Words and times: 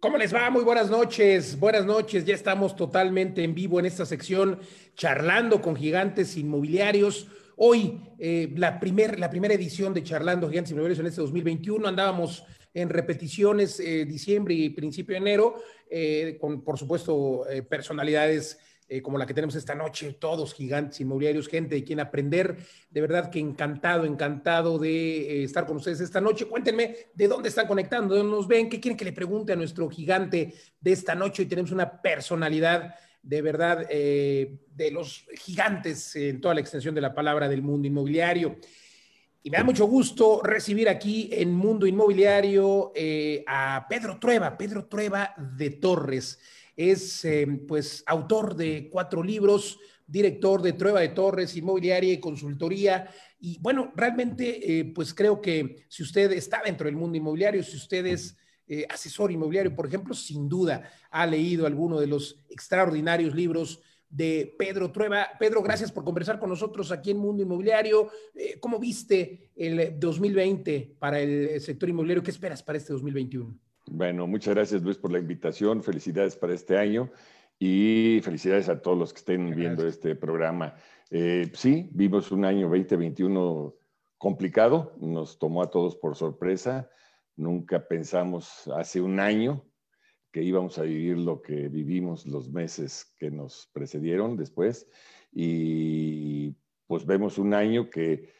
¿Cómo 0.00 0.18
les 0.18 0.34
va? 0.34 0.50
Muy 0.50 0.62
buenas 0.64 0.90
noches. 0.90 1.58
Buenas 1.58 1.86
noches. 1.86 2.24
Ya 2.24 2.34
estamos 2.34 2.76
totalmente 2.76 3.42
en 3.42 3.54
vivo 3.54 3.80
en 3.80 3.86
esta 3.86 4.04
sección 4.04 4.58
charlando 4.94 5.62
con 5.62 5.76
gigantes 5.76 6.36
inmobiliarios. 6.36 7.26
Hoy, 7.56 8.00
eh, 8.18 8.52
la, 8.56 8.78
primer, 8.78 9.18
la 9.18 9.30
primera 9.30 9.54
edición 9.54 9.94
de 9.94 10.02
Charlando 10.02 10.48
Gigantes 10.48 10.72
Inmobiliarios 10.72 11.00
en 11.00 11.06
este 11.06 11.20
2021. 11.20 11.88
Andábamos 11.88 12.44
en 12.74 12.88
repeticiones 12.90 13.80
eh, 13.80 14.04
diciembre 14.04 14.54
y 14.54 14.70
principio 14.70 15.14
de 15.14 15.18
enero, 15.18 15.62
eh, 15.88 16.36
con, 16.40 16.62
por 16.62 16.78
supuesto, 16.78 17.44
personalidades 17.68 18.58
eh, 18.86 19.00
como 19.00 19.16
la 19.16 19.24
que 19.24 19.32
tenemos 19.32 19.54
esta 19.54 19.74
noche, 19.74 20.12
todos 20.20 20.52
gigantes 20.52 21.00
inmobiliarios, 21.00 21.48
gente 21.48 21.74
de 21.74 21.84
quien 21.84 22.00
aprender. 22.00 22.58
De 22.90 23.00
verdad 23.00 23.30
que 23.30 23.38
encantado, 23.38 24.04
encantado 24.04 24.78
de 24.78 25.40
eh, 25.40 25.44
estar 25.44 25.64
con 25.64 25.76
ustedes 25.78 26.00
esta 26.00 26.20
noche. 26.20 26.44
Cuéntenme 26.44 26.94
de 27.14 27.26
dónde 27.26 27.48
están 27.48 27.66
conectando, 27.66 28.14
de 28.14 28.20
dónde 28.20 28.36
nos 28.36 28.46
ven, 28.46 28.68
qué 28.68 28.80
quieren 28.80 28.98
que 28.98 29.06
le 29.06 29.14
pregunte 29.14 29.54
a 29.54 29.56
nuestro 29.56 29.88
gigante 29.88 30.52
de 30.78 30.92
esta 30.92 31.14
noche. 31.14 31.44
Y 31.44 31.46
tenemos 31.46 31.72
una 31.72 32.02
personalidad 32.02 32.94
de 33.22 33.40
verdad 33.40 33.86
eh, 33.88 34.58
de 34.68 34.90
los 34.90 35.24
gigantes 35.34 36.14
en 36.16 36.42
toda 36.42 36.52
la 36.52 36.60
extensión 36.60 36.94
de 36.94 37.00
la 37.00 37.14
palabra 37.14 37.48
del 37.48 37.62
mundo 37.62 37.88
inmobiliario. 37.88 38.58
Y 39.42 39.50
me 39.50 39.56
da 39.56 39.64
mucho 39.64 39.86
gusto 39.86 40.42
recibir 40.42 40.90
aquí 40.90 41.30
en 41.32 41.52
Mundo 41.52 41.86
Inmobiliario 41.86 42.92
a 43.46 43.86
Pedro 43.90 44.18
Trueba, 44.18 44.56
Pedro 44.56 44.86
Trueba 44.86 45.34
de 45.36 45.68
Torres. 45.70 46.38
Es 46.76 47.24
eh, 47.24 47.46
pues 47.66 48.02
autor 48.06 48.56
de 48.56 48.88
cuatro 48.90 49.22
libros, 49.22 49.78
director 50.06 50.62
de 50.62 50.72
Trueba 50.72 51.00
de 51.00 51.08
Torres, 51.08 51.56
Inmobiliaria 51.56 52.12
y 52.12 52.20
Consultoría. 52.20 53.08
Y 53.38 53.58
bueno, 53.60 53.92
realmente 53.94 54.78
eh, 54.80 54.84
pues 54.84 55.14
creo 55.14 55.40
que 55.40 55.84
si 55.88 56.02
usted 56.02 56.32
está 56.32 56.62
dentro 56.64 56.86
del 56.86 56.96
mundo 56.96 57.16
inmobiliario, 57.16 57.62
si 57.62 57.76
usted 57.76 58.06
es 58.06 58.36
eh, 58.66 58.86
asesor 58.88 59.30
inmobiliario, 59.30 59.74
por 59.74 59.86
ejemplo, 59.86 60.14
sin 60.14 60.48
duda 60.48 60.90
ha 61.10 61.26
leído 61.26 61.66
alguno 61.66 62.00
de 62.00 62.06
los 62.06 62.44
extraordinarios 62.48 63.34
libros 63.34 63.80
de 64.08 64.54
Pedro 64.58 64.90
Trueba. 64.92 65.28
Pedro, 65.38 65.62
gracias 65.62 65.90
por 65.90 66.04
conversar 66.04 66.38
con 66.38 66.48
nosotros 66.48 66.92
aquí 66.92 67.10
en 67.10 67.18
Mundo 67.18 67.42
Inmobiliario. 67.42 68.10
¿Cómo 68.60 68.78
viste 68.78 69.50
el 69.56 69.98
2020 69.98 70.96
para 70.98 71.20
el 71.20 71.60
sector 71.60 71.88
inmobiliario? 71.88 72.22
¿Qué 72.22 72.30
esperas 72.30 72.62
para 72.62 72.78
este 72.78 72.92
2021? 72.92 73.58
Bueno, 73.86 74.26
muchas 74.26 74.54
gracias 74.54 74.82
Luis 74.82 74.96
por 74.96 75.12
la 75.12 75.18
invitación. 75.18 75.82
Felicidades 75.82 76.36
para 76.36 76.54
este 76.54 76.78
año 76.78 77.10
y 77.58 78.20
felicidades 78.22 78.68
a 78.68 78.80
todos 78.80 78.98
los 78.98 79.12
que 79.12 79.18
estén 79.18 79.54
viendo 79.54 79.86
este 79.86 80.14
programa. 80.14 80.74
Eh, 81.10 81.50
sí, 81.54 81.88
vimos 81.92 82.32
un 82.32 82.44
año 82.44 82.68
2021 82.68 83.74
complicado, 84.16 84.96
nos 85.00 85.38
tomó 85.38 85.62
a 85.62 85.70
todos 85.70 85.96
por 85.96 86.16
sorpresa. 86.16 86.90
Nunca 87.36 87.86
pensamos 87.86 88.68
hace 88.68 89.00
un 89.00 89.20
año 89.20 89.64
que 90.32 90.42
íbamos 90.42 90.78
a 90.78 90.82
vivir 90.82 91.18
lo 91.18 91.42
que 91.42 91.68
vivimos 91.68 92.26
los 92.26 92.50
meses 92.50 93.14
que 93.18 93.30
nos 93.30 93.70
precedieron 93.72 94.36
después. 94.36 94.88
Y 95.30 96.56
pues 96.86 97.04
vemos 97.04 97.38
un 97.38 97.54
año 97.54 97.90
que 97.90 98.32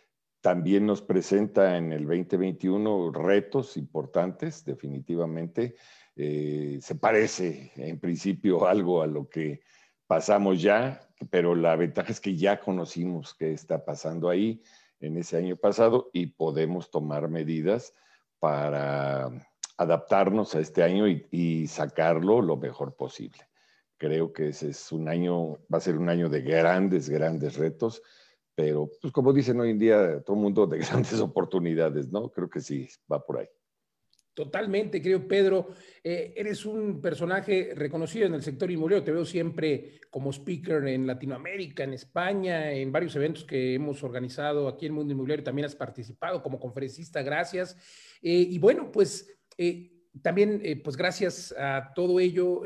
también 0.44 0.84
nos 0.84 1.00
presenta 1.00 1.78
en 1.78 1.90
el 1.90 2.06
2021 2.06 3.12
retos 3.12 3.78
importantes, 3.78 4.62
definitivamente. 4.62 5.74
Eh, 6.14 6.80
se 6.82 6.96
parece 6.96 7.72
en 7.76 7.98
principio 7.98 8.66
algo 8.66 9.00
a 9.00 9.06
lo 9.06 9.26
que 9.26 9.62
pasamos 10.06 10.60
ya, 10.60 11.00
pero 11.30 11.54
la 11.54 11.76
ventaja 11.76 12.12
es 12.12 12.20
que 12.20 12.36
ya 12.36 12.60
conocimos 12.60 13.32
qué 13.32 13.54
está 13.54 13.86
pasando 13.86 14.28
ahí 14.28 14.60
en 15.00 15.16
ese 15.16 15.38
año 15.38 15.56
pasado 15.56 16.10
y 16.12 16.26
podemos 16.26 16.90
tomar 16.90 17.30
medidas 17.30 17.94
para 18.38 19.30
adaptarnos 19.78 20.54
a 20.54 20.60
este 20.60 20.82
año 20.82 21.08
y, 21.08 21.26
y 21.30 21.68
sacarlo 21.68 22.42
lo 22.42 22.58
mejor 22.58 22.96
posible. 22.96 23.48
Creo 23.96 24.34
que 24.34 24.48
ese 24.48 24.68
es 24.68 24.92
un 24.92 25.08
año, 25.08 25.54
va 25.72 25.78
a 25.78 25.80
ser 25.80 25.96
un 25.96 26.10
año 26.10 26.28
de 26.28 26.42
grandes, 26.42 27.08
grandes 27.08 27.56
retos 27.56 28.02
pero, 28.54 28.90
pues 29.00 29.12
como 29.12 29.32
dicen 29.32 29.58
hoy 29.60 29.70
en 29.70 29.78
día, 29.78 30.20
todo 30.22 30.36
el 30.36 30.42
mundo 30.42 30.66
de 30.66 30.78
grandes 31.10 31.20
oportunidades, 31.20 32.10
¿no? 32.10 32.30
Creo 32.30 32.48
que 32.48 32.60
sí, 32.60 32.88
va 33.10 33.24
por 33.24 33.38
ahí. 33.38 33.48
Totalmente, 34.34 35.00
creo, 35.00 35.28
Pedro. 35.28 35.68
Eh, 36.02 36.34
eres 36.36 36.66
un 36.66 37.00
personaje 37.00 37.72
reconocido 37.76 38.26
en 38.26 38.34
el 38.34 38.42
sector 38.42 38.68
inmobiliario. 38.68 39.04
Te 39.04 39.12
veo 39.12 39.24
siempre 39.24 40.00
como 40.10 40.32
speaker 40.32 40.88
en 40.88 41.06
Latinoamérica, 41.06 41.84
en 41.84 41.92
España, 41.92 42.72
en 42.72 42.90
varios 42.90 43.14
eventos 43.14 43.44
que 43.44 43.74
hemos 43.74 44.02
organizado 44.02 44.66
aquí 44.66 44.86
en 44.86 44.94
Mundo 44.94 45.12
Inmobiliario. 45.12 45.44
También 45.44 45.66
has 45.66 45.76
participado 45.76 46.42
como 46.42 46.58
conferencista, 46.58 47.22
gracias. 47.22 47.76
Eh, 48.22 48.48
y 48.50 48.58
bueno, 48.58 48.90
pues 48.90 49.32
eh, 49.56 49.92
también, 50.20 50.60
pues 50.82 50.96
gracias 50.96 51.54
a 51.56 51.92
todo 51.94 52.18
ello, 52.18 52.62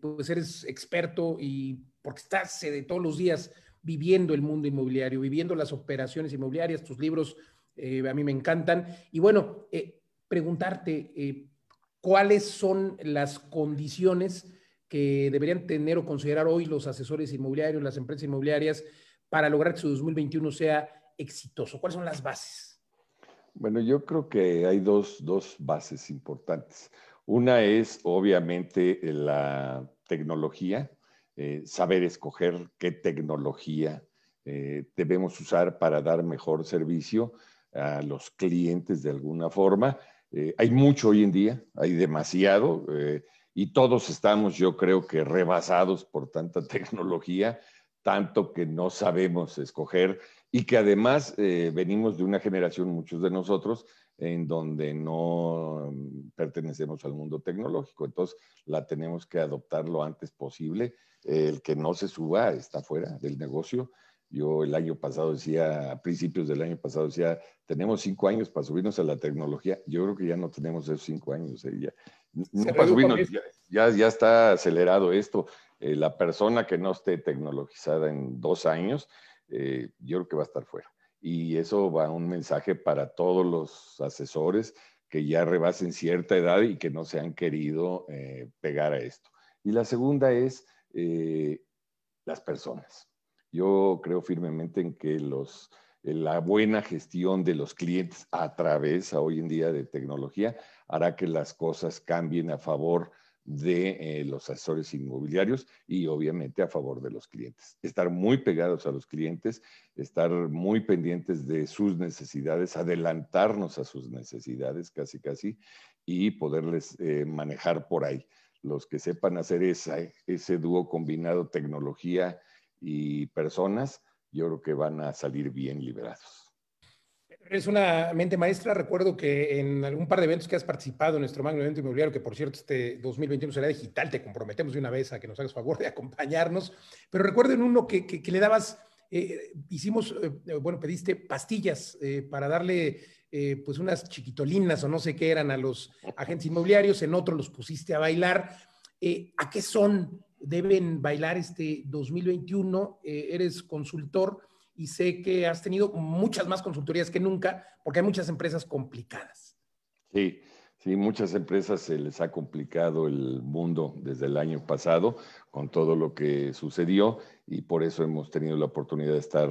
pues 0.00 0.28
eres 0.30 0.64
experto 0.64 1.36
y 1.38 1.84
porque 2.02 2.20
estás 2.20 2.60
de 2.60 2.82
todos 2.82 3.02
los 3.02 3.18
días 3.18 3.50
viviendo 3.82 4.34
el 4.34 4.42
mundo 4.42 4.68
inmobiliario, 4.68 5.20
viviendo 5.20 5.54
las 5.54 5.72
operaciones 5.72 6.32
inmobiliarias, 6.32 6.84
tus 6.84 6.98
libros 6.98 7.36
eh, 7.76 8.06
a 8.08 8.14
mí 8.14 8.24
me 8.24 8.32
encantan. 8.32 8.86
Y 9.10 9.20
bueno, 9.20 9.66
eh, 9.72 10.02
preguntarte 10.28 11.12
eh, 11.16 11.48
cuáles 12.00 12.44
son 12.44 12.96
las 13.02 13.38
condiciones 13.38 14.52
que 14.88 15.30
deberían 15.30 15.66
tener 15.66 15.98
o 15.98 16.04
considerar 16.04 16.46
hoy 16.46 16.66
los 16.66 16.86
asesores 16.86 17.32
inmobiliarios, 17.32 17.82
las 17.82 17.96
empresas 17.96 18.24
inmobiliarias, 18.24 18.84
para 19.28 19.48
lograr 19.48 19.74
que 19.74 19.80
su 19.80 19.88
2021 19.88 20.50
sea 20.50 20.88
exitoso. 21.16 21.80
¿Cuáles 21.80 21.94
son 21.94 22.04
las 22.04 22.22
bases? 22.22 22.82
Bueno, 23.54 23.80
yo 23.80 24.04
creo 24.04 24.28
que 24.28 24.66
hay 24.66 24.80
dos, 24.80 25.24
dos 25.24 25.56
bases 25.58 26.10
importantes. 26.10 26.90
Una 27.26 27.62
es 27.62 28.00
obviamente 28.02 28.98
la 29.02 29.88
tecnología, 30.08 30.90
eh, 31.42 31.62
saber 31.64 32.02
escoger 32.02 32.68
qué 32.76 32.92
tecnología 32.92 34.04
eh, 34.44 34.84
debemos 34.94 35.40
usar 35.40 35.78
para 35.78 36.02
dar 36.02 36.22
mejor 36.22 36.66
servicio 36.66 37.32
a 37.72 38.02
los 38.02 38.30
clientes 38.30 39.02
de 39.02 39.08
alguna 39.08 39.48
forma. 39.48 39.98
Eh, 40.32 40.54
hay 40.58 40.70
mucho 40.70 41.08
hoy 41.08 41.24
en 41.24 41.32
día, 41.32 41.64
hay 41.76 41.94
demasiado 41.94 42.84
y 43.54 43.72
todos 43.72 44.10
estamos, 44.10 44.58
yo 44.58 44.76
creo 44.76 45.06
que, 45.06 45.24
rebasados 45.24 46.04
por 46.04 46.30
tanta 46.30 46.62
tecnología, 46.68 47.58
tanto 48.02 48.52
que 48.52 48.66
no 48.66 48.90
sabemos 48.90 49.56
escoger 49.56 50.20
y 50.50 50.64
que 50.64 50.76
además 50.76 51.34
venimos 51.38 52.18
de 52.18 52.24
una 52.24 52.40
generación, 52.40 52.88
muchos 52.88 53.22
de 53.22 53.30
nosotros, 53.30 53.86
en 54.18 54.46
donde 54.46 54.92
no 54.92 55.90
mm, 55.90 56.32
pertenecemos 56.36 57.02
al 57.06 57.14
mundo 57.14 57.40
tecnológico. 57.40 58.04
Entonces, 58.04 58.36
la 58.66 58.86
tenemos 58.86 59.24
que 59.24 59.38
adoptar 59.40 59.88
lo 59.88 60.04
antes 60.04 60.32
posible 60.32 60.96
el 61.24 61.62
que 61.62 61.76
no 61.76 61.94
se 61.94 62.08
suba 62.08 62.50
está 62.50 62.82
fuera 62.82 63.18
del 63.18 63.38
negocio. 63.38 63.90
Yo 64.30 64.62
el 64.62 64.74
año 64.76 64.94
pasado 64.94 65.32
decía, 65.32 65.90
a 65.90 66.00
principios 66.00 66.46
del 66.46 66.62
año 66.62 66.76
pasado 66.76 67.06
decía, 67.06 67.40
tenemos 67.66 68.00
cinco 68.00 68.28
años 68.28 68.48
para 68.48 68.64
subirnos 68.64 68.98
a 69.00 69.02
la 69.02 69.16
tecnología. 69.16 69.80
Yo 69.86 70.04
creo 70.04 70.16
que 70.16 70.26
ya 70.26 70.36
no 70.36 70.50
tenemos 70.50 70.84
esos 70.84 71.02
cinco 71.02 71.32
años. 71.32 71.64
Eh, 71.64 71.72
ya, 71.80 71.92
no 72.32 72.72
para 72.72 72.86
subirnos, 72.86 73.18
ya, 73.68 73.90
ya, 73.90 74.06
está 74.06 74.52
acelerado 74.52 75.12
esto. 75.12 75.46
Eh, 75.80 75.96
la 75.96 76.16
persona 76.16 76.64
que 76.64 76.78
no 76.78 76.92
esté 76.92 77.18
tecnologizada 77.18 78.08
en 78.08 78.40
dos 78.40 78.66
años, 78.66 79.08
eh, 79.48 79.90
yo 79.98 80.18
creo 80.18 80.28
que 80.28 80.36
va 80.36 80.42
a 80.42 80.46
estar 80.46 80.64
fuera. 80.64 80.88
Y 81.20 81.56
eso 81.56 81.90
va 81.90 82.08
un 82.08 82.28
mensaje 82.28 82.76
para 82.76 83.08
todos 83.08 83.44
los 83.44 84.00
asesores 84.00 84.74
que 85.08 85.26
ya 85.26 85.44
rebasen 85.44 85.92
cierta 85.92 86.36
edad 86.36 86.62
y 86.62 86.76
que 86.76 86.88
no 86.88 87.04
se 87.04 87.18
han 87.18 87.34
querido 87.34 88.06
pegar 88.60 88.92
a 88.92 88.98
esto. 88.98 89.28
Y 89.64 89.72
la 89.72 89.84
segunda 89.84 90.30
es 90.32 90.64
eh, 90.94 91.62
las 92.24 92.40
personas. 92.40 93.08
Yo 93.52 94.00
creo 94.02 94.22
firmemente 94.22 94.80
en 94.80 94.94
que 94.94 95.18
los, 95.18 95.70
la 96.02 96.38
buena 96.40 96.82
gestión 96.82 97.42
de 97.44 97.54
los 97.54 97.74
clientes 97.74 98.26
a 98.30 98.54
través 98.54 99.12
hoy 99.12 99.40
en 99.40 99.48
día 99.48 99.72
de 99.72 99.84
tecnología 99.84 100.56
hará 100.88 101.16
que 101.16 101.26
las 101.26 101.54
cosas 101.54 102.00
cambien 102.00 102.50
a 102.50 102.58
favor 102.58 103.10
de 103.44 104.20
eh, 104.20 104.24
los 104.24 104.48
asesores 104.48 104.94
inmobiliarios 104.94 105.66
y 105.86 106.06
obviamente 106.06 106.62
a 106.62 106.68
favor 106.68 107.00
de 107.00 107.10
los 107.10 107.26
clientes. 107.26 107.76
Estar 107.82 108.10
muy 108.10 108.38
pegados 108.38 108.86
a 108.86 108.92
los 108.92 109.06
clientes, 109.06 109.62
estar 109.96 110.30
muy 110.30 110.80
pendientes 110.80 111.46
de 111.46 111.66
sus 111.66 111.96
necesidades, 111.96 112.76
adelantarnos 112.76 113.78
a 113.78 113.84
sus 113.84 114.08
necesidades 114.10 114.90
casi 114.90 115.18
casi 115.18 115.58
y 116.04 116.30
poderles 116.32 116.96
eh, 117.00 117.24
manejar 117.24 117.88
por 117.88 118.04
ahí 118.04 118.26
los 118.62 118.86
que 118.86 118.98
sepan 118.98 119.38
hacer 119.38 119.62
ese 119.62 120.58
dúo 120.58 120.88
combinado 120.88 121.48
tecnología 121.48 122.40
y 122.80 123.26
personas, 123.26 124.02
yo 124.30 124.46
creo 124.46 124.62
que 124.62 124.74
van 124.74 125.00
a 125.00 125.12
salir 125.12 125.50
bien 125.50 125.84
liberados. 125.84 126.50
Eres 127.50 127.66
una 127.66 128.12
mente 128.14 128.36
maestra. 128.36 128.74
Recuerdo 128.74 129.16
que 129.16 129.58
en 129.58 129.84
algún 129.84 130.06
par 130.06 130.20
de 130.20 130.26
eventos 130.26 130.46
que 130.46 130.56
has 130.56 130.62
participado 130.62 131.16
en 131.16 131.22
nuestro 131.22 131.42
magno 131.42 131.62
evento 131.62 131.80
inmobiliario, 131.80 132.12
que 132.12 132.20
por 132.20 132.36
cierto 132.36 132.58
este 132.58 132.98
2021 132.98 133.52
será 133.52 133.66
digital, 133.66 134.08
te 134.08 134.22
comprometemos 134.22 134.72
de 134.72 134.78
una 134.78 134.90
vez 134.90 135.12
a 135.12 135.18
que 135.18 135.26
nos 135.26 135.40
hagas 135.40 135.52
favor 135.52 135.76
de 135.78 135.88
acompañarnos. 135.88 136.72
Pero 137.10 137.24
recuerdo 137.24 137.54
en 137.54 137.62
uno 137.62 137.86
que, 137.86 138.06
que, 138.06 138.30
le 138.30 138.38
dabas 138.38 138.78
hicimos, 139.68 140.14
bueno, 140.60 140.78
pediste 140.78 141.16
pastillas 141.16 141.98
para 142.30 142.48
darle 142.48 143.00
pues 143.64 143.78
unas 143.78 144.08
chiquitolinas 144.08 144.82
o 144.84 144.88
no 144.88 144.98
sé 144.98 145.14
qué 145.16 145.30
eran 145.30 145.50
a 145.50 145.56
los 145.56 145.92
agentes 146.16 146.46
inmobiliarios, 146.46 147.02
en 147.02 147.14
otro 147.14 147.34
los 147.36 147.50
pusiste 147.50 147.94
a 147.94 147.98
bailar. 147.98 148.56
¿A 149.36 149.50
qué 149.50 149.62
son? 149.62 150.24
Deben 150.38 151.02
bailar 151.02 151.36
este 151.36 151.82
2021. 151.86 153.00
eres 153.04 153.62
consultor 153.62 154.40
y 154.74 154.86
sé 154.86 155.20
que 155.20 155.46
has 155.46 155.62
tenido 155.62 155.92
muchas 155.92 156.46
más 156.48 156.62
consultorías 156.62 157.10
que 157.10 157.20
nunca 157.20 157.66
porque 157.84 157.98
hay 158.00 158.04
muchas 158.04 158.28
empresas 158.28 158.64
complicadas. 158.64 159.56
Sí, 160.12 160.40
sí, 160.80 160.96
muchas 160.96 161.34
empresas 161.34 161.80
se 161.80 161.98
les 161.98 162.20
ha 162.20 162.32
complicado 162.32 163.06
el 163.06 163.40
mundo 163.42 163.94
desde 164.02 164.26
el 164.26 164.36
año 164.36 164.66
pasado 164.66 165.16
con 165.50 165.70
todo 165.70 165.94
lo 165.94 166.14
que 166.14 166.52
sucedió 166.52 167.18
y 167.46 167.62
por 167.62 167.82
eso 167.82 168.02
hemos 168.02 168.30
tenido 168.30 168.56
la 168.56 168.66
oportunidad 168.66 169.12
de 169.12 169.18
estar 169.18 169.48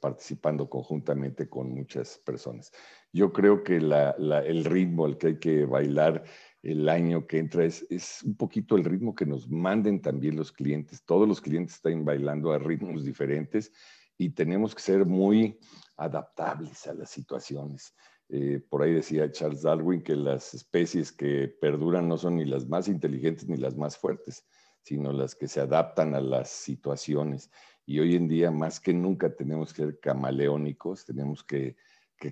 participando 0.00 0.68
conjuntamente 0.68 1.48
con 1.48 1.70
muchas 1.70 2.18
personas. 2.18 2.72
Yo 3.12 3.32
creo 3.32 3.62
que 3.62 3.76
el 3.76 4.64
ritmo 4.64 5.06
al 5.06 5.18
que 5.18 5.26
hay 5.28 5.38
que 5.38 5.64
bailar 5.64 6.24
el 6.62 6.88
año 6.88 7.26
que 7.26 7.38
entra 7.38 7.64
es, 7.64 8.22
un 8.24 8.36
poquito 8.36 8.76
el 8.76 8.84
ritmo 8.84 9.14
que 9.14 9.26
nos 9.26 9.48
manden 9.50 10.00
también 10.00 10.36
los 10.36 10.52
clientes. 10.52 11.04
Todos 11.04 11.28
los 11.28 11.40
clientes 11.40 11.74
están 11.74 12.04
bailando 12.04 12.52
a 12.52 12.58
ritmos 12.58 13.04
diferentes 13.04 13.72
y 14.16 14.30
tenemos 14.30 14.74
que 14.74 14.82
ser 14.82 15.04
muy 15.04 15.58
adaptables 15.96 16.86
a 16.86 16.94
las 16.94 17.10
situaciones. 17.10 17.94
Eh, 18.34 18.62
por 18.66 18.82
ahí 18.82 18.94
decía 18.94 19.30
Charles 19.30 19.60
Darwin 19.60 20.00
que 20.00 20.16
las 20.16 20.54
especies 20.54 21.12
que 21.12 21.48
perduran 21.48 22.08
no 22.08 22.16
son 22.16 22.36
ni 22.36 22.46
las 22.46 22.66
más 22.66 22.88
inteligentes 22.88 23.46
ni 23.46 23.58
las 23.58 23.76
más 23.76 23.98
fuertes, 23.98 24.46
sino 24.80 25.12
las 25.12 25.34
que 25.34 25.48
se 25.48 25.60
adaptan 25.60 26.14
a 26.14 26.20
las 26.22 26.48
situaciones. 26.48 27.50
Y 27.84 28.00
hoy 28.00 28.16
en 28.16 28.28
día, 28.28 28.50
más 28.50 28.80
que 28.80 28.94
nunca, 28.94 29.34
tenemos 29.34 29.74
que 29.74 29.82
ser 29.82 30.00
camaleónicos, 30.00 31.04
tenemos 31.04 31.44
que, 31.44 31.76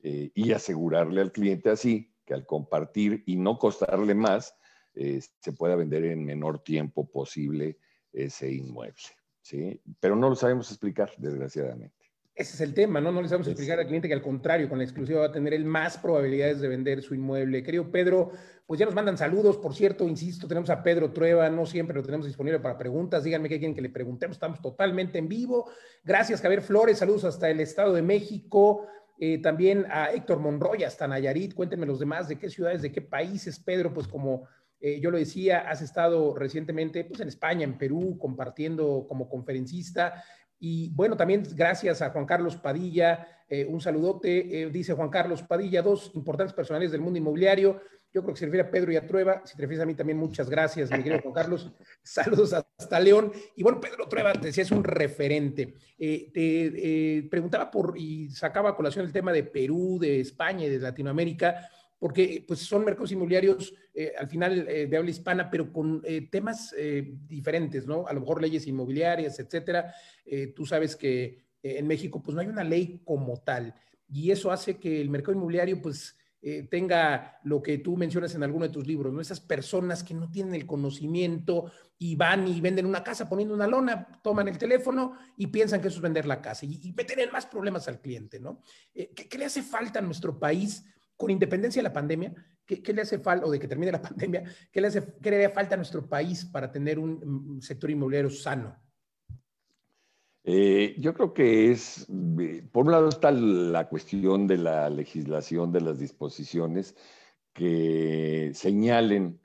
eh, 0.00 0.30
y 0.34 0.52
asegurarle 0.52 1.22
al 1.22 1.32
cliente 1.32 1.70
así 1.70 2.12
que 2.26 2.34
al 2.34 2.44
compartir 2.44 3.24
y 3.24 3.36
no 3.36 3.58
costarle 3.58 4.14
más, 4.14 4.54
eh, 4.94 5.18
se 5.40 5.52
pueda 5.54 5.76
vender 5.76 6.04
en 6.04 6.26
menor 6.26 6.62
tiempo 6.62 7.10
posible 7.10 7.78
ese 8.12 8.50
inmueble. 8.52 8.94
¿sí? 9.42 9.80
Pero 10.00 10.16
no 10.16 10.28
lo 10.28 10.34
sabemos 10.34 10.70
explicar, 10.70 11.10
desgraciadamente. 11.18 11.94
Ese 12.34 12.54
es 12.54 12.60
el 12.60 12.72
tema, 12.72 13.00
¿no? 13.00 13.10
No 13.10 13.20
le 13.20 13.26
sabemos 13.26 13.48
explicar 13.48 13.80
al 13.80 13.86
cliente 13.86 14.06
que 14.06 14.14
al 14.14 14.22
contrario, 14.22 14.68
con 14.68 14.78
la 14.78 14.84
exclusiva 14.84 15.20
va 15.20 15.26
a 15.26 15.32
tener 15.32 15.52
el 15.54 15.64
más 15.64 15.98
probabilidades 15.98 16.60
de 16.60 16.68
vender 16.68 17.02
su 17.02 17.16
inmueble. 17.16 17.64
Querido 17.64 17.90
Pedro, 17.90 18.30
pues 18.64 18.78
ya 18.78 18.86
nos 18.86 18.94
mandan 18.94 19.18
saludos. 19.18 19.56
Por 19.56 19.74
cierto, 19.74 20.06
insisto, 20.06 20.46
tenemos 20.46 20.70
a 20.70 20.80
Pedro 20.84 21.10
Trueba, 21.12 21.50
no 21.50 21.66
siempre 21.66 21.96
lo 21.96 22.04
tenemos 22.04 22.26
disponible 22.26 22.60
para 22.60 22.78
preguntas. 22.78 23.24
Díganme 23.24 23.48
qué 23.48 23.58
quieren 23.58 23.74
que 23.74 23.82
le 23.82 23.90
preguntemos. 23.90 24.36
Estamos 24.36 24.62
totalmente 24.62 25.18
en 25.18 25.26
vivo. 25.28 25.68
Gracias, 26.04 26.40
Javier 26.40 26.62
Flores. 26.62 26.98
Saludos 26.98 27.24
hasta 27.24 27.50
el 27.50 27.58
Estado 27.58 27.92
de 27.92 28.02
México. 28.02 28.86
Eh, 29.18 29.42
también 29.42 29.86
a 29.90 30.12
Héctor 30.12 30.38
Monroy, 30.38 30.84
hasta 30.84 31.08
Nayarit. 31.08 31.54
Cuéntenme 31.54 31.86
los 31.86 31.98
demás, 31.98 32.28
de 32.28 32.38
qué 32.38 32.48
ciudades, 32.48 32.82
de 32.82 32.92
qué 32.92 33.02
países, 33.02 33.58
Pedro, 33.58 33.92
pues 33.92 34.06
como 34.06 34.46
eh, 34.80 35.00
yo 35.00 35.10
lo 35.10 35.18
decía, 35.18 35.68
has 35.68 35.82
estado 35.82 36.34
recientemente 36.36 37.04
pues, 37.04 37.20
en 37.20 37.28
España, 37.28 37.64
en 37.64 37.76
Perú, 37.76 38.16
compartiendo 38.18 39.06
como 39.08 39.28
conferencista. 39.28 40.22
Y 40.60 40.90
bueno, 40.90 41.16
también 41.16 41.44
gracias 41.54 42.02
a 42.02 42.10
Juan 42.10 42.26
Carlos 42.26 42.56
Padilla, 42.56 43.44
eh, 43.48 43.64
un 43.64 43.80
saludote, 43.80 44.62
eh, 44.62 44.70
dice 44.70 44.92
Juan 44.94 45.08
Carlos 45.08 45.42
Padilla, 45.42 45.82
dos 45.82 46.12
importantes 46.14 46.54
personales 46.54 46.92
del 46.92 47.00
mundo 47.00 47.18
inmobiliario. 47.18 47.80
Yo 48.12 48.22
creo 48.22 48.34
que 48.34 48.40
se 48.40 48.46
refiere 48.46 48.66
a 48.66 48.70
Pedro 48.70 48.90
y 48.90 48.96
a 48.96 49.06
Trueba. 49.06 49.42
Si 49.44 49.54
te 49.54 49.62
refieres 49.62 49.82
a 49.82 49.86
mí 49.86 49.94
también, 49.94 50.18
muchas 50.18 50.48
gracias, 50.48 50.90
mi 50.90 51.02
querido 51.02 51.20
Juan 51.20 51.34
Carlos. 51.34 51.70
Saludos 52.02 52.54
hasta 52.54 53.00
León. 53.00 53.32
Y 53.54 53.62
bueno, 53.62 53.80
Pedro 53.80 54.08
Trueba, 54.08 54.32
decía, 54.32 54.62
es 54.62 54.70
un 54.70 54.82
referente. 54.82 55.74
te 55.98 57.28
preguntaba 57.30 57.70
por, 57.70 57.98
y 57.98 58.30
sacaba 58.30 58.70
a 58.70 58.76
colación 58.76 59.04
el 59.04 59.12
tema 59.12 59.32
de 59.32 59.42
Perú, 59.42 59.98
de 60.00 60.20
España 60.20 60.64
y 60.64 60.70
de 60.70 60.78
Latinoamérica 60.78 61.68
porque 61.98 62.44
pues, 62.46 62.60
son 62.60 62.84
mercados 62.84 63.12
inmobiliarios 63.12 63.74
eh, 63.94 64.12
al 64.18 64.28
final 64.28 64.68
eh, 64.68 64.86
de 64.86 64.96
habla 64.96 65.10
hispana, 65.10 65.50
pero 65.50 65.72
con 65.72 66.00
eh, 66.04 66.28
temas 66.30 66.74
diferentes, 67.26 67.86
¿no? 67.86 68.06
A 68.06 68.12
lo 68.12 68.20
mejor 68.20 68.40
leyes 68.40 68.66
inmobiliarias, 68.66 69.38
etcétera. 69.38 69.92
tú 70.54 70.66
sabes 70.66 70.94
que 70.96 71.46
en 71.62 71.86
México 71.86 72.22
pues 72.22 72.34
no 72.34 72.40
hay 72.40 72.46
una 72.46 72.64
ley 72.64 73.00
como 73.04 73.38
tal 73.38 73.74
y 74.08 74.30
eso 74.30 74.50
hace 74.52 74.78
que 74.78 75.00
el 75.00 75.10
mercado 75.10 75.36
inmobiliario 75.36 75.80
pues 75.82 76.16
tenga 76.70 77.40
lo 77.42 77.60
que 77.60 77.78
tú 77.78 77.96
mencionas 77.96 78.34
en 78.34 78.44
alguno 78.44 78.66
de 78.66 78.72
tus 78.72 78.86
libros, 78.86 79.12
¿no? 79.12 79.20
Esas 79.20 79.40
personas 79.40 80.04
que 80.04 80.14
no 80.14 80.30
tienen 80.30 80.54
el 80.54 80.66
conocimiento 80.66 81.72
y 81.98 82.14
van 82.14 82.46
y 82.46 82.60
venden 82.60 82.86
una 82.86 83.02
casa 83.02 83.28
poniendo 83.28 83.54
una 83.54 83.66
lona, 83.66 84.20
toman 84.22 84.46
el 84.46 84.56
teléfono 84.56 85.14
y 85.36 85.48
piensan 85.48 85.80
que 85.80 85.88
eso 85.88 85.96
es 85.96 86.02
vender 86.02 86.26
la 86.26 86.40
casa 86.40 86.64
y, 86.64 86.78
y 86.82 86.92
meten 86.92 87.30
más 87.32 87.46
problemas 87.46 87.88
al 87.88 88.00
cliente, 88.00 88.38
¿no? 88.38 88.62
¿qué, 88.94 89.28
¿Qué 89.28 89.38
le 89.38 89.46
hace 89.46 89.62
falta 89.62 89.98
a 89.98 90.02
nuestro 90.02 90.38
país? 90.38 90.84
Con 91.18 91.30
independencia 91.30 91.80
de 91.80 91.88
la 91.88 91.92
pandemia, 91.92 92.32
¿qué, 92.64 92.92
le 92.94 93.02
hace 93.02 93.18
falta, 93.18 93.44
o 93.44 93.50
de 93.50 93.58
que 93.58 93.68
termine 93.68 93.92
la 93.92 94.00
pandemia, 94.10 94.44
¿qué 94.72 94.80
le, 94.80 94.86
hace, 94.86 95.02
qué 95.20 95.28
le 95.28 95.36
haría 95.36 95.50
falta 95.50 95.74
a 95.74 95.76
nuestro 95.76 96.08
país 96.08 96.46
para 96.46 96.72
tener 96.72 96.98
un 96.98 97.60
sector 97.60 97.90
inmobiliario 97.90 98.30
sano? 98.30 98.74
Eh, 100.50 100.94
yo 100.98 101.12
creo 101.12 101.34
que 101.34 101.70
es, 101.70 102.06
por 102.72 102.86
un 102.86 102.92
lado 102.92 103.10
está 103.10 103.30
la 103.30 103.86
cuestión 103.86 104.46
de 104.46 104.56
la 104.56 104.88
legislación, 104.88 105.72
de 105.72 105.82
las 105.82 105.98
disposiciones 105.98 106.96
que 107.52 108.52
señalen 108.54 109.38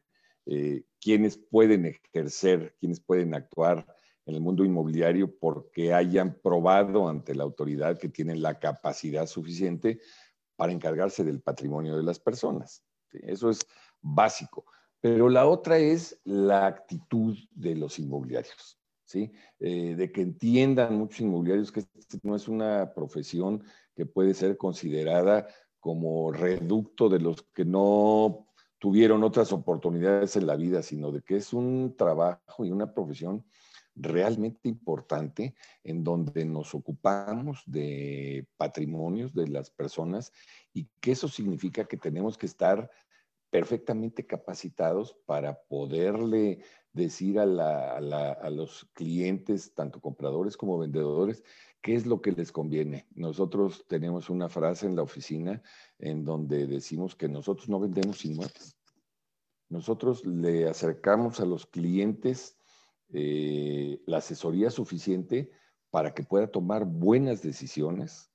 eh, 0.45 0.83
quienes 1.01 1.37
pueden 1.37 1.87
ejercer, 1.87 2.77
quienes 2.79 3.01
pueden 3.01 3.33
actuar 3.33 3.85
en 4.25 4.35
el 4.35 4.39
mundo 4.39 4.63
inmobiliario 4.63 5.37
porque 5.37 5.93
hayan 5.93 6.39
probado 6.41 7.09
ante 7.09 7.35
la 7.35 7.43
autoridad 7.43 7.97
que 7.97 8.07
tienen 8.07 8.41
la 8.41 8.57
capacidad 8.57 9.27
suficiente 9.27 9.99
para 10.55 10.71
encargarse 10.71 11.23
del 11.23 11.41
patrimonio 11.41 11.97
de 11.97 12.03
las 12.03 12.19
personas. 12.19 12.83
Eso 13.11 13.49
es 13.49 13.59
básico. 14.01 14.65
Pero 14.99 15.27
la 15.29 15.47
otra 15.47 15.77
es 15.77 16.19
la 16.23 16.65
actitud 16.65 17.37
de 17.51 17.75
los 17.75 17.99
inmobiliarios, 17.99 18.79
¿sí? 19.03 19.31
Eh, 19.59 19.95
de 19.95 20.11
que 20.11 20.21
entiendan 20.21 20.97
muchos 20.97 21.19
inmobiliarios 21.19 21.71
que 21.71 21.83
no 22.23 22.35
es 22.35 22.47
una 22.47 22.93
profesión 22.93 23.63
que 23.95 24.05
puede 24.05 24.33
ser 24.33 24.57
considerada 24.57 25.47
como 25.79 26.31
reducto 26.31 27.09
de 27.09 27.19
los 27.19 27.41
que 27.53 27.65
no 27.65 28.47
tuvieron 28.79 29.23
otras 29.23 29.51
oportunidades 29.51 30.37
en 30.37 30.47
la 30.47 30.55
vida, 30.55 30.81
sino 30.81 31.11
de 31.11 31.21
que 31.21 31.35
es 31.35 31.51
un 31.51 31.95
trabajo 31.97 32.63
y 32.63 32.71
una 32.71 32.93
profesión 32.93 33.45
realmente 33.95 34.69
importante 34.69 35.55
en 35.83 36.03
donde 36.03 36.45
nos 36.45 36.73
ocupamos 36.73 37.63
de 37.65 38.47
patrimonios 38.57 39.33
de 39.33 39.47
las 39.47 39.69
personas 39.69 40.31
y 40.73 40.87
que 40.99 41.11
eso 41.11 41.27
significa 41.27 41.85
que 41.85 41.97
tenemos 41.97 42.37
que 42.37 42.47
estar 42.47 42.89
perfectamente 43.53 44.25
capacitados 44.25 45.15
para 45.27 45.61
poderle 45.65 46.63
decir 46.91 47.39
a, 47.39 47.45
los 48.49 48.89
clientes, 48.93 49.75
tanto 49.75 50.01
compradores 50.01 50.57
como 50.57 50.79
vendedores, 50.79 51.43
qué 51.79 51.93
es 51.93 52.07
lo 52.07 52.19
que 52.19 52.31
les 52.31 52.51
conviene. 52.51 53.05
Nosotros 53.13 53.85
tenemos 53.87 54.31
una 54.31 54.49
frase 54.49 54.87
en 54.87 54.95
la 54.95 55.03
oficina 55.03 55.61
en 55.99 56.25
donde 56.25 56.65
decimos 56.65 57.15
que 57.15 57.27
nosotros 57.27 57.69
no 57.69 57.79
vendemos 57.79 58.25
inmuebles. 58.25 58.75
Nosotros 59.69 60.25
le 60.25 60.67
acercamos 60.67 61.39
a 61.39 61.45
los 61.45 61.67
clientes 61.67 62.57
eh, 63.11 64.01
la 64.05 64.17
asesoría 64.17 64.69
suficiente 64.69 65.51
para 65.89 66.13
que 66.13 66.23
pueda 66.23 66.47
tomar 66.47 66.85
buenas 66.85 67.41
decisiones 67.41 68.31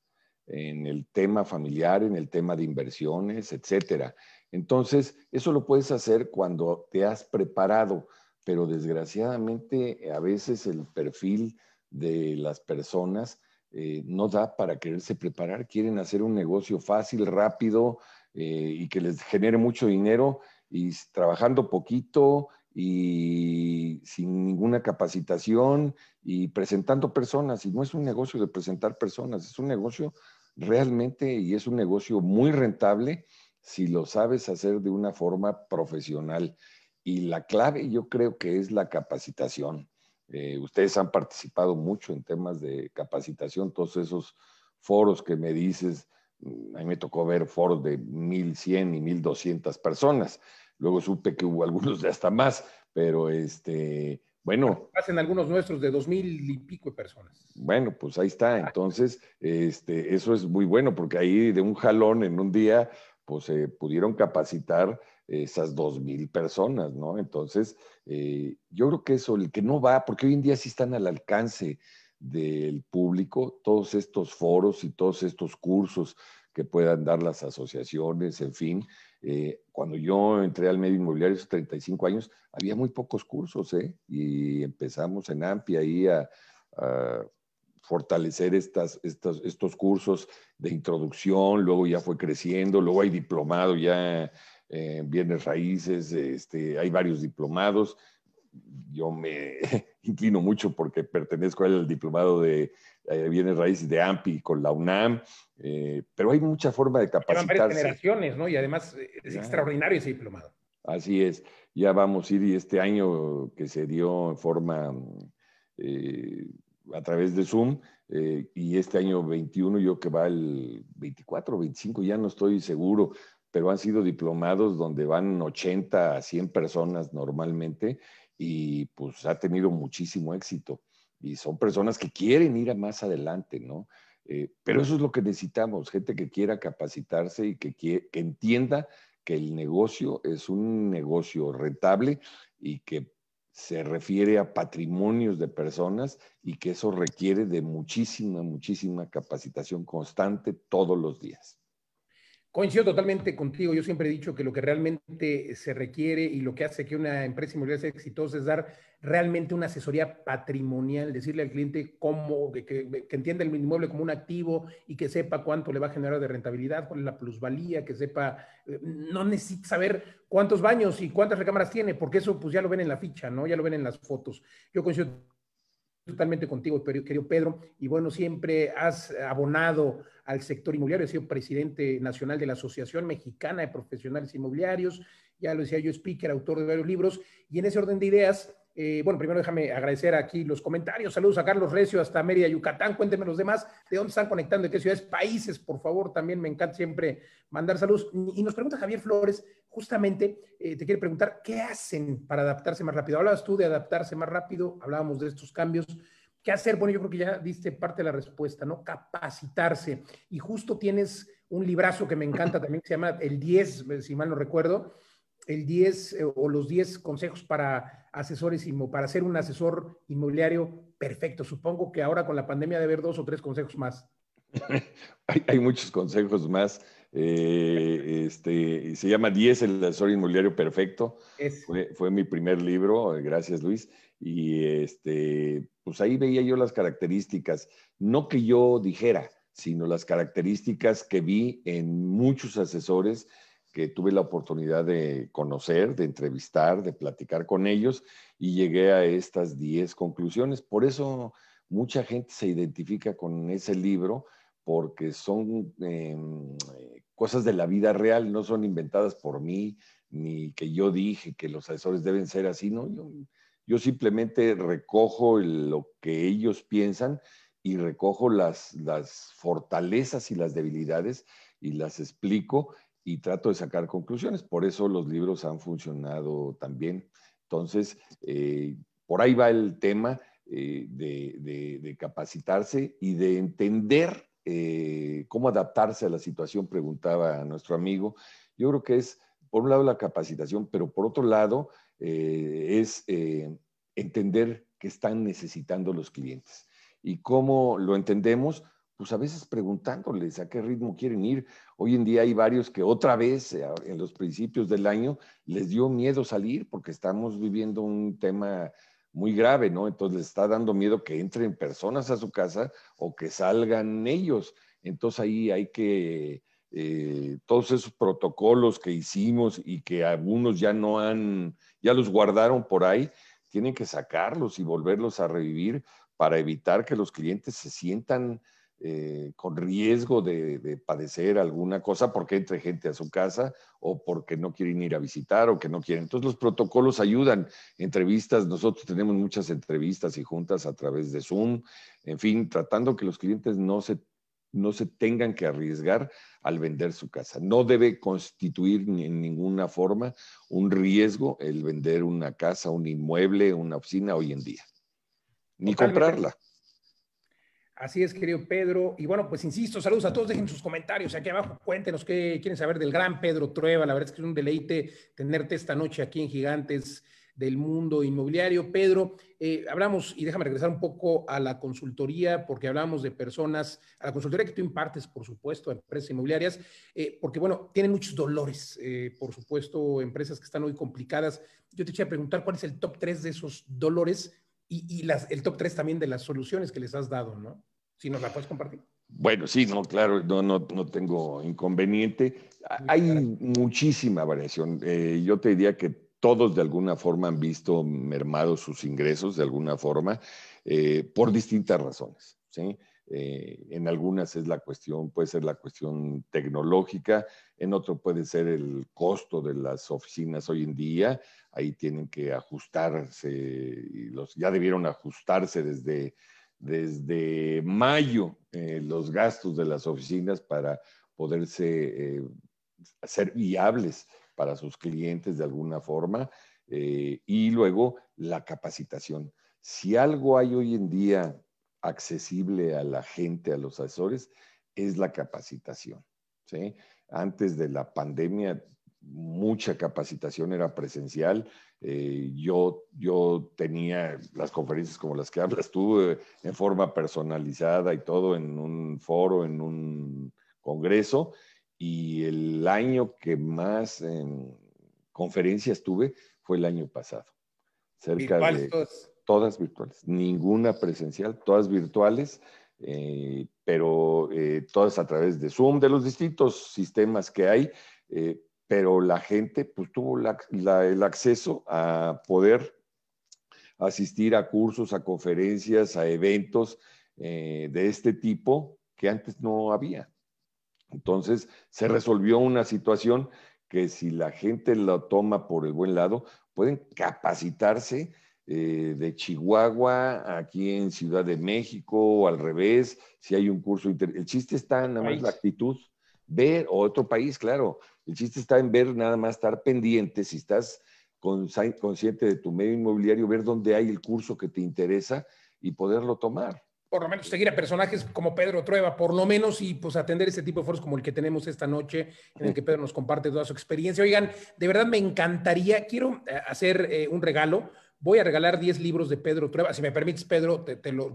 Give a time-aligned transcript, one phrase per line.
[0.47, 4.15] en el tema familiar, en el tema de inversiones, etcétera.
[4.51, 8.09] Entonces, eso lo puedes hacer cuando te has preparado,
[8.45, 11.59] pero desgraciadamente a veces el perfil
[11.91, 17.99] de las personas eh, no da para quererse preparar, quieren hacer un negocio fácil, rápido
[18.33, 26.49] eh, y que les genere mucho dinero y trabajando poquito y sin ninguna capacitación y
[26.49, 27.65] presentando personas.
[27.67, 30.15] Y no es un negocio de presentar personas, es un negocio
[30.57, 33.27] realmente y es un negocio muy rentable
[33.61, 36.57] si lo sabes hacer de una forma profesional.
[37.05, 39.89] Y la clave yo creo que es la capacitación.
[40.29, 44.37] Eh, ustedes han participado mucho en temas de capacitación, todos esos
[44.81, 46.07] foros que me dices,
[46.41, 50.41] mm, a mí me tocó ver foros de 1100 y 1200 personas.
[50.78, 54.90] Luego supe que hubo algunos de hasta más, pero este, bueno.
[54.94, 57.47] Hacen algunos nuestros de dos mil y pico de personas.
[57.54, 58.58] Bueno, pues ahí está.
[58.58, 62.90] Entonces, este, eso es muy bueno porque ahí de un jalón en un día,
[63.25, 67.18] pues se pudieron capacitar esas dos mil personas, ¿no?
[67.18, 70.70] Entonces, eh, yo creo que eso, el que no va, porque hoy en día sí
[70.70, 71.78] están al alcance
[72.18, 76.16] del público, todos estos foros y todos estos cursos
[76.54, 78.87] que puedan dar las asociaciones, en fin.
[79.21, 83.95] Eh, cuando yo entré al medio inmobiliario hace 35 años, había muy pocos cursos, ¿eh?
[84.07, 86.29] Y empezamos en AMPI ahí a,
[87.81, 94.31] fortalecer estas, estos, estos cursos de introducción, luego ya fue creciendo, luego hay diplomado ya
[94.69, 97.97] eh, bienes raíces, este, hay varios diplomados.
[98.91, 99.59] Yo me
[100.03, 102.73] inclino mucho porque pertenezco al diplomado de
[103.05, 105.23] eh, bienes raíces de AMPI con la UNAM,
[105.59, 107.47] eh, pero hay mucha forma de capacitarse.
[107.47, 108.49] varias generaciones, ¿no?
[108.49, 110.53] Y además es extraordinario ese diplomado.
[110.85, 111.43] Así es,
[111.75, 114.95] ya vamos a ir y este año que se dio en forma
[116.95, 117.81] a través de Zoom,
[118.55, 123.12] y este año 21 yo que va el 24 25, ya no estoy seguro,
[123.50, 127.99] pero han sido diplomados donde van 80 a 100 personas normalmente
[128.38, 130.80] y pues ha tenido muchísimo éxito.
[131.21, 133.88] Y son personas que quieren ir a más adelante, ¿no?
[134.25, 138.87] Eh, pero eso es lo que necesitamos, gente que quiera capacitarse y que, que entienda
[139.25, 142.21] que el negocio es un negocio rentable
[142.59, 143.11] y que
[143.50, 150.52] se refiere a patrimonios de personas y que eso requiere de muchísima, muchísima capacitación constante
[150.52, 151.57] todos los días.
[152.50, 153.75] Coincido totalmente contigo.
[153.75, 156.97] Yo siempre he dicho que lo que realmente se requiere y lo que hace que
[156.97, 158.67] una empresa inmobiliaria sea exitosa es dar
[159.00, 164.11] realmente una asesoría patrimonial, decirle al cliente cómo, que, que, entienda el inmueble como un
[164.11, 167.84] activo y que sepa cuánto le va a generar de rentabilidad, cuál es la plusvalía,
[167.84, 172.52] que sepa, eh, no necesita saber cuántos baños y cuántas recámaras tiene, porque eso pues
[172.52, 173.47] ya lo ven en la ficha, ¿no?
[173.47, 174.43] Ya lo ven en las fotos.
[174.73, 175.08] Yo coincido
[176.08, 182.00] totalmente contigo, querido Pedro, y bueno, siempre has abonado al sector inmobiliario, he sido presidente
[182.00, 185.02] nacional de la Asociación Mexicana de Profesionales Inmobiliarios,
[185.38, 188.54] ya lo decía yo, speaker, autor de varios libros, y en ese orden de ideas,
[188.80, 191.12] eh, bueno, primero déjame agradecer aquí los comentarios.
[191.12, 192.95] Saludos a Carlos Recio hasta Mérida, Yucatán.
[192.95, 196.12] Cuéntenme los demás de dónde están conectando, de qué ciudades, países, por favor.
[196.12, 198.08] También me encanta siempre mandar saludos.
[198.36, 202.95] Y nos pregunta Javier Flores, justamente eh, te quiere preguntar, ¿qué hacen para adaptarse más
[202.95, 203.19] rápido?
[203.19, 205.84] Hablabas tú de adaptarse más rápido, hablábamos de estos cambios.
[206.41, 206.76] ¿Qué hacer?
[206.76, 208.84] Bueno, yo creo que ya diste parte de la respuesta, ¿no?
[208.84, 210.04] Capacitarse.
[210.30, 214.14] Y justo tienes un librazo que me encanta también, que se llama El 10, si
[214.14, 214.95] mal no recuerdo,
[215.49, 221.44] el 10 eh, o los 10 consejos para asesores, para ser un asesor inmobiliario perfecto.
[221.44, 224.06] Supongo que ahora con la pandemia debe haber dos o tres consejos más.
[225.47, 226.80] hay, muchos consejos más.
[227.12, 231.18] Eh, este, se llama 10 el asesor inmobiliario perfecto.
[231.66, 233.88] Fue, fue, mi primer libro, gracias Luis.
[234.21, 237.68] Y este, pues ahí veía yo las características,
[237.99, 243.28] no que yo dijera, sino las características que vi en muchos asesores
[243.73, 248.02] que tuve la oportunidad de conocer, de entrevistar, de platicar con ellos
[248.39, 250.63] y llegué a estas 10 conclusiones.
[250.63, 251.33] Por eso
[251.69, 254.26] mucha gente se identifica con ese libro
[254.65, 256.57] porque son em,
[257.15, 259.78] cosas de la vida real, no son inventadas por mí,
[260.11, 262.89] ni que yo dije que los asesores deben ser así, no,
[263.67, 267.21] yo, simplemente recojo lo que ellos piensan
[267.63, 271.26] y recojo las fortalezas y las debilidades
[271.61, 272.75] y las explico
[273.08, 274.42] y trato de sacar conclusiones.
[274.42, 277.08] Por eso los libros han funcionado también.
[277.44, 285.49] Entonces, eh, por ahí va el tema eh, de, capacitarse y de entender eh, cómo
[285.49, 288.14] adaptarse a la situación, preguntaba nuestro amigo.
[288.58, 289.18] Yo creo que es,
[289.49, 293.04] por un lado, la capacitación, pero por otro lado, es
[293.97, 296.68] entender qué están necesitando los clientes.
[297.02, 298.62] ¿Y cómo lo entendemos?
[298.99, 301.47] Pues a veces preguntándoles a qué ritmo quieren ir.
[301.76, 305.69] Hoy en día hay varios que otra vez eh, en los principios del año les
[305.69, 308.73] dio miedo salir porque estamos viviendo un tema
[309.13, 309.87] muy grave, ¿no?
[309.87, 314.52] Entonces les está dando miedo que entren personas a su casa o que salgan ellos.
[314.82, 320.99] Entonces ahí hay que, eh, todos esos protocolos que hicimos y que algunos ya no
[320.99, 323.08] han, ya los guardaron por ahí,
[323.49, 325.84] tienen que sacarlos y volverlos a revivir
[326.17, 328.43] para evitar que los clientes se sientan
[328.80, 334.36] eh, con riesgo de, padecer alguna cosa porque entre gente a su casa o porque
[334.36, 336.04] no quieren ir a visitar o que no quieren.
[336.04, 341.62] Entonces los protocolos ayudan, entrevistas, nosotros tenemos muchas entrevistas y juntas a través de Zoom,
[342.04, 343.99] en fin, tratando que los clientes no se,
[344.52, 346.12] no se tengan que arriesgar
[346.43, 347.41] al vender su casa.
[347.43, 350.14] No debe constituir en ninguna forma
[350.50, 354.62] un riesgo el vender una casa, un inmueble, una oficina hoy en día,
[355.56, 356.36] ni comprarla.
[357.78, 358.97] Así es, querido Pedro.
[358.99, 360.26] Y bueno, pues insisto, saludos a todos.
[360.26, 361.60] Dejen sus comentarios aquí abajo.
[361.64, 363.86] Cuéntenos qué quieren saber del gran Pedro Trueba.
[363.86, 367.04] La verdad es que es un deleite tenerte esta noche aquí en Gigantes
[367.36, 368.73] del Mundo Inmobiliario.
[368.73, 373.80] Pedro, eh, hablamos, y déjame regresar un poco a la consultoría, porque hablamos de personas,
[374.00, 376.58] a la consultoría que tú impartes, por supuesto, a empresas inmobiliarias,
[376.97, 381.41] eh, porque bueno, tienen muchos dolores, eh, por supuesto, empresas que están muy complicadas.
[381.71, 384.32] Yo te quería preguntar cuál es el top 3 de esos dolores
[384.69, 387.63] y, las, el top 3 también de las soluciones que les has dado, ¿no?
[387.97, 388.81] Si nos la puedes compartir.
[389.09, 392.50] Bueno, sí, no, claro, no, no, no tengo inconveniente.
[392.87, 394.81] Hay muchísima variación.
[394.85, 395.89] Eh, yo te diría que
[396.21, 400.21] todos de alguna forma han visto mermados sus ingresos, de alguna forma,
[400.65, 402.39] eh, por distintas razones.
[402.50, 402.76] ¿sí?
[403.10, 408.49] Eh, en algunas es la cuestión, puede ser la cuestión tecnológica, en otro puede ser
[408.49, 411.21] el costo de las oficinas hoy en día,
[411.52, 413.30] ahí tienen que ajustarse,
[414.10, 416.16] los, ya debieron ajustarse desde,
[416.58, 420.78] desde mayo eh, los gastos de las oficinas para
[421.16, 422.23] poderse eh,
[423.02, 426.28] ser viables para sus clientes de alguna forma,
[426.71, 429.32] y luego la capacitación.
[429.58, 431.34] Si algo hay hoy en día
[431.82, 434.30] accesible a la gente, a los asesores,
[434.75, 436.04] es la capacitación.
[436.45, 436.75] ¿sí?
[437.08, 438.62] Antes de la pandemia,
[439.00, 441.49] mucha capacitación era presencial.
[441.80, 447.95] Eh, yo, yo tenía las conferencias como las que hablas tú, eh, en forma personalizada
[447.95, 451.32] y todo, en un foro, en un congreso.
[451.78, 454.04] Y el año que más
[455.12, 457.26] conferencias tuve fue el año pasado.
[457.99, 458.69] Cerca de
[459.28, 462.41] todas virtuales, ninguna presencial, todas virtuales,
[462.78, 467.71] eh, pero eh, todas a través de Zoom, de los distintos sistemas que hay,
[468.08, 472.75] eh, pero la gente pues tuvo el acceso a poder
[473.76, 476.78] asistir a cursos, a conferencias, a eventos
[477.17, 480.10] de este tipo que antes no había.
[480.91, 483.28] Entonces se resolvió una situación
[483.69, 488.14] que si la gente lo toma por el buen lado, pueden capacitarse
[488.50, 493.91] eh, de Chihuahua, aquí en Ciudad de México, o al revés, si hay un curso.
[493.91, 495.76] El chiste está nada más la actitud,
[496.26, 497.78] ver, o otro país, claro.
[498.06, 500.80] El chiste está en ver, nada más estar pendiente, si estás
[501.19, 505.26] consciente de tu medio inmobiliario, ver dónde hay el curso que te interesa
[505.61, 509.61] y poderlo tomar por lo menos seguir a personajes como Pedro Trueba, por lo menos,
[509.61, 512.08] y pues atender ese tipo de foros como el que tenemos esta noche,
[512.39, 514.02] en el que Pedro nos comparte toda su experiencia.
[514.02, 518.80] Oigan, de verdad me encantaría, quiero eh, hacer eh, un regalo Voy a regalar 10
[518.80, 519.73] libros de Pedro Trueba.
[519.75, 521.13] Si me permites, Pedro, te, los,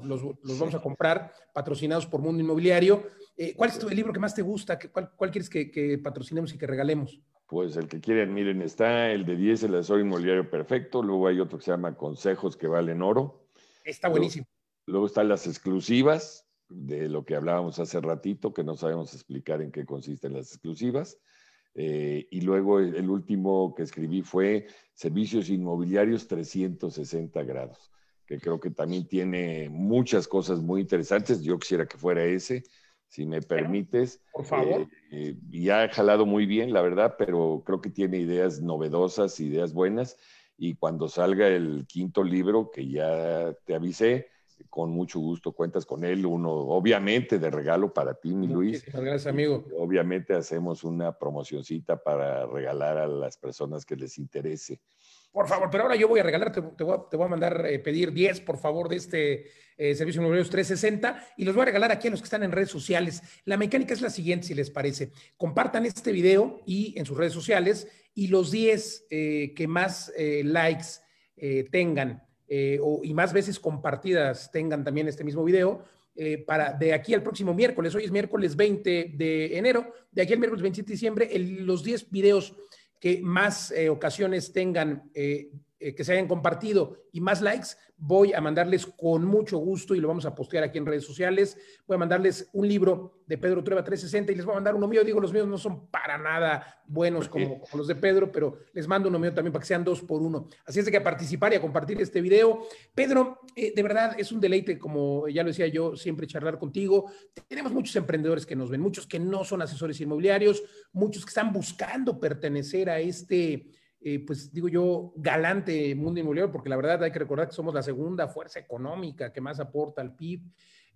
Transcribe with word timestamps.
vamos 0.60 0.76
a 0.76 0.82
comprar, 0.82 1.32
patrocinados 1.54 2.06
por 2.06 2.22
Mundo 2.22 2.41
Inmobiliario. 2.41 3.04
Eh, 3.38 3.54
¿Cuál 3.56 3.69
es 3.69 3.80
tu, 3.80 3.88
el 3.88 3.96
libro 3.96 4.12
que 4.12 4.19
más 4.19 4.36
te 4.36 4.41
gusta? 4.41 4.78
¿Cuál, 4.91 5.12
cuál 5.15 5.32
quieres 5.32 5.50
que, 5.50 6.00
patrocinemos 6.04 6.54
y 6.54 6.58
que 6.58 6.67
regalemos? 6.67 7.22
Pues 7.48 7.78
el 7.78 7.88
que 7.88 8.02
quieran, 8.02 8.34
miren, 8.34 8.62
está 8.62 9.12
el 9.12 9.26
de 9.26 9.38
10, 9.38 9.63
el 9.63 9.76
asesor 9.76 10.02
inmobiliario 10.02 10.50
perfecto. 10.50 11.02
Luego 11.02 11.28
hay 11.28 11.39
otro 11.39 11.58
que 11.58 11.65
se 11.65 11.72
llama 11.72 11.96
Consejos 11.96 12.58
que 12.58 12.67
valen 12.67 13.02
oro. 13.02 13.48
Está 13.86 14.10
buenísimo. 14.10 14.46
Luego, 14.86 15.06
están 15.06 15.30
las 15.30 15.48
exclusivas, 15.48 16.46
de 16.67 17.08
lo 17.08 17.24
que 17.24 17.36
hablábamos 17.36 17.80
hace 17.80 18.02
ratito, 18.02 18.54
que 18.54 18.63
no 18.63 18.76
sabemos 18.76 19.13
explicar 19.13 19.62
en 19.62 19.72
qué 19.72 19.86
consisten 19.86 20.34
las 20.34 20.52
exclusivas. 20.52 21.19
Eh, 21.76 22.28
y 22.30 22.42
luego 22.42 22.80
el, 22.80 23.10
último 23.10 23.74
que 23.76 23.84
escribí 23.84 24.22
fue 24.22 24.68
Servicios 24.94 25.50
Inmobiliarios 25.50 26.28
360 26.28 27.42
grados, 27.44 27.92
que 28.28 28.40
creo 28.40 28.60
que 28.60 28.70
también 28.70 29.08
tiene 29.08 29.70
muchas 29.70 30.28
cosas 30.28 30.62
muy 30.62 30.82
interesantes. 30.82 31.42
Yo 31.42 31.58
quisiera 31.58 31.88
que 31.88 31.98
fuera 31.98 32.24
ese, 32.24 32.64
si 33.08 33.26
me 33.26 33.42
permites. 33.42 34.22
Por 34.32 34.46
favor. 34.46 34.82
Eh, 34.82 34.88
eh, 35.12 35.36
y 35.52 35.70
ha 35.70 35.90
jalado 35.90 36.26
muy 36.26 36.46
bien, 36.46 36.74
la 36.74 36.82
verdad, 36.82 37.16
pero 37.18 37.64
creo 37.66 37.82
que 37.82 37.90
tiene 37.90 38.20
ideas 38.20 38.62
novedosas, 38.62 39.40
ideas 39.40 39.74
buenas. 39.74 40.18
Y 40.58 40.76
cuando 40.76 41.08
salga 41.08 41.48
el 41.48 41.86
quinto 41.88 42.24
libro, 42.24 42.70
que 42.70 42.88
ya 42.88 43.56
te 43.66 43.74
avisé, 43.74 44.28
con 44.69 44.91
mucho 44.91 45.19
gusto 45.19 45.52
cuentas 45.52 45.86
con 45.86 46.04
él. 46.04 46.26
Uno, 46.26 46.52
obviamente, 46.52 47.39
de 47.39 47.49
regalo 47.49 47.93
para 47.93 48.13
ti, 48.13 48.34
mi 48.34 48.47
Luis. 48.47 48.84
gracias, 48.86 49.28
amigo. 49.28 49.65
Obviamente 49.78 50.34
hacemos 50.34 50.84
una 50.84 51.17
promocioncita 51.17 52.02
para 52.02 52.45
regalar 52.45 52.97
a 52.97 53.08
las 53.08 53.38
personas 53.38 53.86
que 53.86 53.95
les 53.95 54.17
interese. 54.17 54.82
Por 55.34 55.47
favor, 55.47 55.69
pero 55.71 55.84
ahora 55.84 55.95
yo 55.95 56.08
voy 56.08 56.19
a 56.19 56.23
regalar, 56.23 56.52
te, 56.52 56.84
voy, 56.84 57.26
a, 57.26 57.28
mandar 57.28 57.65
eh, 57.65 57.80
pedir 57.80 58.13
10, 58.13 58.41
por 58.41 58.60
favor, 58.60 58.88
de 58.88 58.97
este 58.97 59.45
eh, 59.78 59.95
servicio 59.95 60.21
número 60.21 60.43
360 60.43 61.34
y 61.38 61.43
los 61.43 61.56
voy 61.56 61.63
a 61.63 61.65
regalar 61.65 61.91
aquí 61.91 62.08
a 62.08 62.12
los 62.12 62.19
que 62.21 62.26
están 62.26 62.43
en 62.43 62.52
redes 62.52 62.69
sociales. 62.69 63.23
La 63.43 63.58
mecánica 63.58 63.95
es 63.95 64.02
la 64.02 64.12
siguiente, 64.12 64.45
si 64.45 64.54
les 64.54 64.69
parece. 64.69 65.12
Compartan 65.36 65.88
este 65.88 66.12
video 66.12 66.62
y 66.67 66.93
en 66.99 67.06
sus 67.08 67.17
redes 67.17 67.34
sociales 67.34 67.88
y 68.13 68.28
los 68.28 68.52
10 68.52 69.08
eh, 69.10 69.54
que 69.56 69.67
más 69.67 70.13
likes 70.17 70.88
tengan 71.71 72.23
y 73.04 73.13
más 73.13 73.34
veces 73.34 73.60
compartidas 73.60 74.52
tengan 74.52 74.84
también 74.84 75.08
este 75.08 75.24
mismo 75.24 75.44
video, 75.44 75.84
para 76.46 76.74
de 76.74 76.94
aquí 76.94 77.13
al 77.13 77.24
próximo 77.24 77.54
miércoles, 77.54 77.96
hoy 77.96 78.04
es 78.04 78.12
miércoles 78.12 78.56
20 78.56 79.13
de 79.16 79.58
enero, 79.58 79.92
de 80.12 80.22
aquí 80.22 80.34
al 80.34 80.39
miércoles 80.39 80.62
27 80.62 80.88
de 80.88 80.94
diciembre, 80.94 81.39
los 81.39 81.84
10 81.84 82.12
videos 82.12 82.56
que 83.00 83.20
más 83.22 83.72
eh, 83.72 83.89
ocasiones 83.89 84.54
tengan, 84.54 85.10
eh, 85.84 85.93
que 85.93 86.04
se 86.06 86.13
hayan 86.13 86.28
compartido 86.28 87.04
y 87.12 87.19
más 87.19 87.41
likes, 87.41 87.69
voy 87.98 88.32
a 88.32 88.39
mandarles 88.39 88.86
con 88.86 89.26
mucho 89.26 89.58
gusto 89.58 89.93
y 89.96 90.00
lo 90.00 90.08
vamos 90.08 90.26
a 90.26 90.34
postear 90.34 90.63
aquí 90.63 90.78
en 90.78 90.86
redes 90.86 91.06
sociales. 91.06 91.58
Voy 91.86 91.96
a 91.96 91.98
mandarles 91.98 92.50
un 92.54 92.67
libro 92.67 93.22
de 93.28 93.38
Pedro 93.38 93.63
Trueba 93.63 93.84
360 93.84 94.32
y 94.32 94.36
les 94.36 94.46
voy 94.46 94.54
a 94.54 94.56
mandar 94.56 94.76
uno 94.76 94.88
mío. 94.88 95.04
Digo, 95.04 95.19
los 95.19 95.34
míos 95.34 95.46
no 95.46 95.58
son 95.58 95.88
para 95.88 96.17
nada 96.17 96.82
buenos 96.86 97.28
como, 97.28 97.62
los 97.74 97.88
de 97.88 97.96
Pedro, 97.96 98.32
pero 98.32 98.60
les 98.74 98.88
mando 98.88 99.10
uno 99.10 99.19
mío 99.19 99.34
también 99.34 99.52
para 99.52 99.62
que 99.62 99.67
sean 99.67 99.84
dos 99.84 100.02
por 100.02 100.22
uno. 100.22 100.48
Así 100.65 100.80
es 100.80 100.86
de 100.86 100.91
que 100.91 100.98
a 100.98 101.04
participar 101.04 101.52
y 101.52 101.58
a 101.58 101.62
compartir 101.62 102.02
este 102.02 102.22
video. 102.22 102.65
Pedro, 102.96 103.41
eh, 103.56 103.74
de 103.76 103.84
verdad 103.84 104.15
es 104.17 104.32
un 104.32 104.39
deleite, 104.39 104.80
como 104.80 105.28
ya 105.28 105.43
lo 105.43 105.50
decía 105.50 105.67
yo, 105.67 105.98
siempre 105.98 106.28
charlar 106.28 106.58
contigo. 106.58 107.12
Tenemos 107.48 107.74
muchos 107.74 107.96
emprendedores 107.98 108.46
que 108.46 108.56
nos 108.56 108.69
ven, 108.69 108.80
muchos 108.80 109.06
que 109.06 109.19
no 109.19 109.43
son 109.43 109.62
asesores 109.62 110.00
inmobiliarios, 110.00 110.63
muchos 110.93 111.26
que 111.26 111.30
están 111.30 111.52
buscando 111.52 112.19
pertenecer 112.19 112.89
a 112.89 113.00
este 113.00 113.67
eh, 114.06 114.20
pues 114.20 114.52
digo 114.52 114.68
yo, 114.68 115.13
galante 115.16 115.96
mundo 115.96 116.20
inmobiliario, 116.20 116.52
porque 116.52 116.68
la 116.70 116.76
verdad 116.76 117.02
hay 117.04 117.12
que 117.12 117.20
recordar 117.20 117.48
que 117.48 117.54
somos 117.54 117.74
la 117.74 117.82
segunda 117.82 118.28
fuerza 118.28 118.60
económica 118.60 119.32
que 119.32 119.39
más 119.39 119.62
aporta 119.62 120.02
al 120.02 120.13
PIB. 120.13 120.42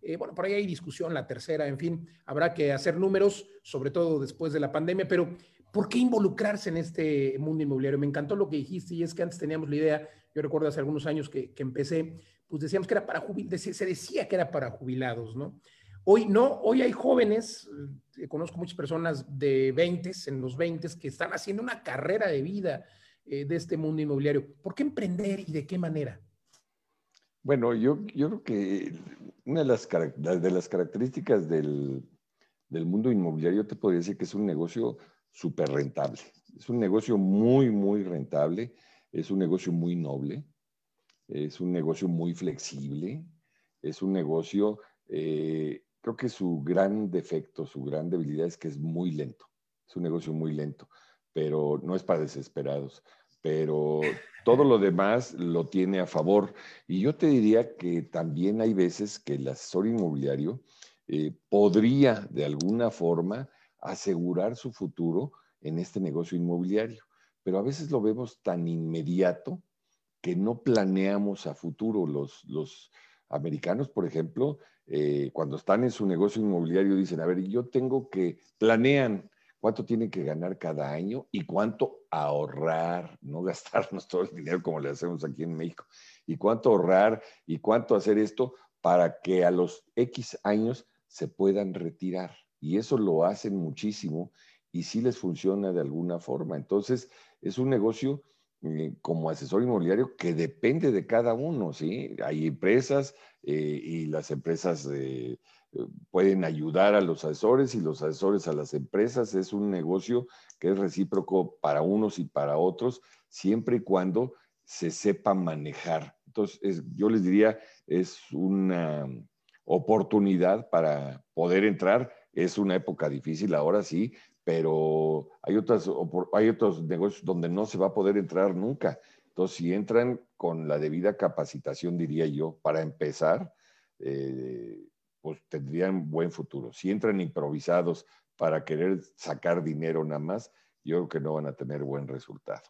Eh, 0.02 0.18
bueno, 0.18 0.36
por 0.36 0.44
ahí 0.44 0.54
hay 0.54 0.68
discusión, 0.68 1.14
la 1.14 1.26
tercera, 1.26 1.68
en 1.68 1.80
fin, 1.80 2.06
habrá 2.26 2.54
que 2.54 2.74
hacer 2.74 2.98
números, 2.98 3.48
sobre 3.64 3.92
todo 3.92 4.20
después 4.20 4.52
de 4.52 4.60
la 4.60 4.74
pandemia, 4.74 5.08
pero 5.08 5.38
¿por 5.72 5.88
qué 5.88 6.00
involucrarse 6.00 6.68
en 6.68 6.76
este 6.76 7.38
mundo 7.40 7.64
inmobiliario? 7.64 7.98
Me 7.98 8.08
encantó 8.08 8.36
lo 8.36 8.50
que 8.50 8.58
dijiste 8.58 8.96
y 8.96 9.04
es 9.04 9.14
que 9.14 9.24
antes 9.24 9.40
teníamos 9.40 9.70
la 9.70 9.78
idea, 9.78 10.10
yo 10.36 10.42
recuerdo 10.42 10.68
hace 10.68 10.82
algunos 10.82 11.06
años 11.06 11.30
que, 11.30 11.54
empecé, 11.56 12.20
pues 12.50 12.62
decíamos 12.62 12.88
que 12.88 12.94
era 12.94 13.06
para 13.06 13.22
jubilados, 13.22 13.62
se 13.62 13.86
decía 13.86 14.28
que 14.28 14.36
era 14.36 14.52
para 14.52 14.70
jubilados, 14.70 15.34
¿no? 15.34 15.62
Hoy 16.04 16.26
no, 16.26 16.62
hoy 16.62 16.82
hay 16.82 16.94
jóvenes, 16.94 17.70
eh, 18.18 18.28
conozco 18.28 18.58
muchas 18.58 18.76
personas 18.76 19.26
de 19.38 19.72
20, 19.74 20.12
en 20.28 20.42
los 20.42 20.56
20, 20.56 20.88
que 21.00 21.08
están 21.10 21.32
haciendo 21.32 21.64
una 21.64 21.84
carrera 21.84 22.28
de 22.28 22.42
vida 22.42 22.86
eh, 23.28 23.46
de 23.46 23.56
este 23.56 23.78
mundo 23.78 24.02
inmobiliario. 24.02 24.56
¿Por 24.62 24.76
qué 24.76 24.84
emprender 24.84 25.42
y 25.42 25.52
de 25.52 25.66
qué 25.66 25.78
manera? 25.78 26.20
Bueno, 27.44 27.74
yo, 27.74 28.06
yo 28.16 28.28
creo 28.28 28.44
que 28.44 29.00
una 29.46 29.62
de 29.62 29.68
las, 29.68 29.88
de 29.88 30.52
las 30.52 30.68
características 30.68 31.48
del, 31.48 32.04
del 32.68 32.86
mundo 32.86 33.12
inmobiliario 33.12 33.66
te 33.66 33.76
podría 33.76 34.00
decir 34.00 34.18
que 34.18 34.26
es 34.26 34.36
un 34.36 34.46
negocio 34.46 34.98
súper 35.32 35.70
rentable. 35.70 36.20
Es 36.58 36.70
un 36.70 36.80
negocio 36.80 37.18
muy, 37.18 37.70
muy 37.70 38.04
rentable, 38.04 38.74
es 39.12 39.32
un 39.32 39.40
negocio 39.40 39.72
muy 39.72 39.96
noble, 39.96 40.44
es 41.28 41.62
un 41.62 41.72
negocio 41.72 42.08
muy 42.08 42.34
flexible, 42.34 43.24
es 43.82 44.02
un 44.02 44.12
negocio 44.12 44.80
eh, 45.08 45.84
Creo 46.08 46.16
que 46.16 46.30
su 46.30 46.62
gran 46.64 47.12
defecto, 47.12 47.66
su 47.66 47.84
gran 47.84 48.10
debilidad 48.10 48.48
es 48.48 48.58
que 48.58 48.70
es 48.70 48.78
muy 48.78 49.12
lento. 49.12 49.46
Es 49.86 49.94
un 49.98 50.04
negocio 50.04 50.32
muy 50.32 50.54
lento, 50.54 50.90
pero 51.38 51.80
no 51.84 51.96
es 51.96 52.02
para 52.02 52.22
desesperados. 52.22 53.04
Pero 53.44 54.02
todo 54.44 54.64
lo 54.64 54.80
demás 54.80 55.36
lo 55.36 55.68
tiene 55.68 56.00
a 56.00 56.08
favor. 56.08 56.52
Y 56.88 57.02
yo 57.02 57.16
te 57.16 57.28
diría 57.28 57.76
que 57.78 58.02
también 58.02 58.60
hay 58.60 58.74
veces 58.74 59.20
que 59.20 59.36
el 59.36 59.48
asesor 59.48 59.86
inmobiliario 59.86 60.62
eh, 61.08 61.32
podría 61.48 62.28
de 62.32 62.44
alguna 62.44 62.90
forma 62.90 63.48
asegurar 63.80 64.56
su 64.56 64.72
futuro 64.72 65.34
en 65.62 65.78
este 65.78 66.00
negocio 66.00 66.36
inmobiliario. 66.36 67.04
Pero 67.44 67.60
a 67.60 67.62
veces 67.62 67.92
lo 67.92 68.02
vemos 68.02 68.42
tan 68.42 68.68
inmediato 68.68 69.62
que 70.22 70.36
no 70.36 70.64
planeamos 70.64 71.46
a 71.46 71.54
futuro. 71.54 72.08
Los, 72.08 72.46
los 72.46 72.92
americanos, 73.30 73.90
por 73.90 74.08
ejemplo, 74.08 74.58
eh, 74.88 75.30
cuando 75.34 75.58
están 75.58 75.84
en 75.84 75.92
su 75.92 76.08
negocio 76.08 76.42
inmobiliario, 76.42 76.96
dicen, 76.96 77.22
a 77.22 77.28
ver, 77.28 77.44
yo 77.44 77.68
tengo 77.68 78.10
que, 78.10 78.40
planean 78.58 79.30
cuánto 79.60 79.86
tienen 79.86 80.10
que 80.10 80.24
ganar 80.24 80.58
cada 80.58 80.92
año 80.92 81.28
y 81.32 81.46
cuánto 81.46 82.00
ahorrar, 82.12 83.18
no 83.22 83.42
gastarnos 83.44 84.08
todo 84.08 84.24
el 84.24 84.36
dinero 84.36 84.62
como 84.62 84.80
le 84.80 84.90
hacemos 84.90 85.24
aquí 85.24 85.44
en 85.44 85.56
México, 85.56 85.86
y 86.26 86.38
cuánto 86.38 86.70
ahorrar 86.70 87.22
y 87.46 87.60
cuánto 87.60 87.96
hacer 87.96 88.18
esto 88.18 88.54
para 88.82 89.20
que 89.22 89.44
a 89.44 89.52
los 89.52 89.86
X 89.96 90.40
años 90.44 90.88
se 91.08 91.28
puedan 91.28 91.74
retirar. 91.74 92.36
Y 92.60 92.78
eso 92.78 92.98
lo 92.98 93.24
hacen 93.24 93.56
muchísimo 93.56 94.32
y 94.72 94.84
sí 94.84 95.02
les 95.02 95.18
funciona 95.18 95.72
de 95.72 95.82
alguna 95.82 96.20
forma. 96.20 96.56
Entonces, 96.56 97.10
es 97.42 97.58
un 97.58 97.70
negocio 97.70 98.24
eh, 98.64 98.96
como 99.02 99.30
asesor 99.30 99.62
inmobiliario 99.62 100.16
que 100.16 100.34
depende 100.34 100.92
de 100.92 101.06
cada 101.06 101.34
uno, 101.34 101.74
¿sí? 101.74 102.16
Hay 102.24 102.48
empresas 102.48 103.16
eh, 103.44 103.54
y 103.84 104.06
las 104.08 104.32
empresas 104.32 104.88
eh, 104.92 105.40
pueden 106.12 106.44
ayudar 106.46 106.96
a 106.96 107.02
los 107.02 107.24
asesores 107.24 107.76
y 107.76 107.82
los 107.82 108.02
asesores 108.02 108.48
a 108.48 108.54
las 108.54 108.74
empresas. 108.74 109.34
Es 109.36 109.54
un 109.54 109.70
negocio 109.70 110.28
que 110.60 110.72
es 110.72 110.78
recíproco 110.78 111.58
para 111.62 111.82
unos 111.82 112.20
y 112.20 112.26
para 112.26 112.58
otros, 112.58 113.02
siempre 113.30 113.78
y 113.78 113.82
cuando 113.82 114.34
se 114.64 114.92
sepa 114.92 115.34
manejar. 115.34 116.16
Entonces, 116.26 116.84
yo 116.96 117.10
les 117.10 117.24
diría, 117.24 117.58
es 117.86 118.20
una 118.32 119.08
oportunidad 119.66 120.70
para 120.70 121.24
poder 121.34 121.64
entrar. 121.66 122.12
Es 122.34 122.58
una 122.58 122.76
época 122.76 123.10
difícil 123.10 123.54
ahora 123.56 123.84
sí, 123.84 124.14
pero 124.44 125.30
hay, 125.42 125.58
otras, 125.58 125.90
hay 126.34 126.50
otros 126.50 126.84
negocios 126.84 127.26
donde 127.26 127.50
no 127.50 127.66
se 127.66 127.78
va 127.78 127.88
a 127.88 127.94
poder 127.94 128.18
entrar 128.18 128.56
nunca. 128.56 129.00
Entonces, 129.30 129.58
si 129.58 129.74
entran 129.74 130.22
con 130.36 130.68
la 130.68 130.80
debida 130.80 131.18
capacitación, 131.18 131.98
diría 131.98 132.26
yo, 132.28 132.58
para 132.62 132.82
empezar, 132.82 133.54
eh, 134.00 134.80
pues 135.28 135.44
tendrían 135.50 136.10
buen 136.10 136.32
futuro. 136.32 136.72
Si 136.72 136.90
entran 136.90 137.20
improvisados 137.20 138.06
para 138.38 138.64
querer 138.64 139.02
sacar 139.18 139.62
dinero 139.62 140.06
nada 140.06 140.20
más, 140.20 140.54
yo 140.86 140.96
creo 140.96 141.10
que 141.10 141.20
no 141.20 141.34
van 141.34 141.48
a 141.48 141.52
tener 141.52 141.84
buen 141.84 142.08
resultado. 142.08 142.64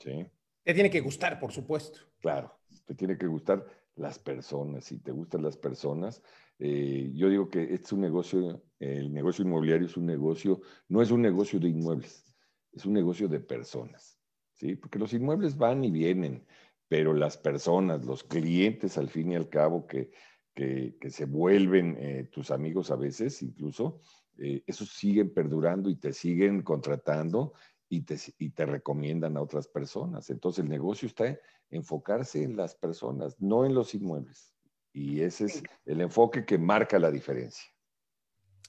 ¿sí? 0.00 0.26
Te 0.64 0.74
tiene 0.74 0.90
que 0.90 1.00
gustar, 1.00 1.38
por 1.38 1.52
supuesto. 1.52 2.00
Claro, 2.18 2.58
te 2.86 2.96
tiene 2.96 3.16
que 3.16 3.28
gustar 3.28 3.64
las 3.94 4.18
personas. 4.18 4.86
Si 4.86 4.98
te 4.98 5.12
gustan 5.12 5.44
las 5.44 5.56
personas, 5.56 6.20
eh, 6.58 7.12
yo 7.14 7.28
digo 7.28 7.48
que 7.48 7.72
es 7.72 7.92
un 7.92 8.00
negocio, 8.00 8.64
el 8.80 9.14
negocio 9.14 9.44
inmobiliario 9.44 9.86
es 9.86 9.96
un 9.96 10.06
negocio, 10.06 10.60
no 10.88 11.02
es 11.02 11.12
un 11.12 11.22
negocio 11.22 11.60
de 11.60 11.68
inmuebles, 11.68 12.34
es 12.72 12.84
un 12.84 12.94
negocio 12.94 13.28
de 13.28 13.38
personas, 13.38 14.18
¿sí? 14.54 14.74
Porque 14.74 14.98
los 14.98 15.12
inmuebles 15.12 15.56
van 15.56 15.84
y 15.84 15.92
vienen, 15.92 16.44
pero 16.88 17.14
las 17.14 17.38
personas, 17.38 18.04
los 18.04 18.24
clientes 18.24 18.98
al 18.98 19.08
fin 19.08 19.30
y 19.30 19.36
al 19.36 19.48
cabo 19.48 19.86
que, 19.86 20.10
que, 20.54 20.96
se 21.10 21.24
vuelven 21.24 21.96
eh, 21.98 22.28
tus 22.30 22.50
amigos 22.50 22.90
a 22.90 22.96
veces 22.96 23.42
incluso, 23.42 24.00
eh, 24.38 24.62
esos 24.66 24.90
siguen 24.90 25.32
perdurando 25.32 25.90
y 25.90 25.96
te 25.96 26.12
siguen 26.12 26.62
contratando 26.62 27.54
y 27.88 28.02
te, 28.02 28.16
y 28.38 28.50
te 28.50 28.66
recomiendan 28.66 29.36
a 29.36 29.42
otras 29.42 29.68
personas. 29.68 30.30
Entonces 30.30 30.64
el 30.64 30.70
negocio 30.70 31.06
está 31.06 31.26
en 31.26 31.38
enfocarse 31.70 32.42
en 32.42 32.56
las 32.56 32.74
personas, 32.74 33.40
no 33.40 33.64
en 33.64 33.74
los 33.74 33.94
inmuebles. 33.94 34.54
Y 34.92 35.20
ese 35.20 35.46
es 35.46 35.62
el 35.86 36.00
enfoque 36.00 36.44
que 36.44 36.58
marca 36.58 36.98
la 36.98 37.10
diferencia. 37.10 37.64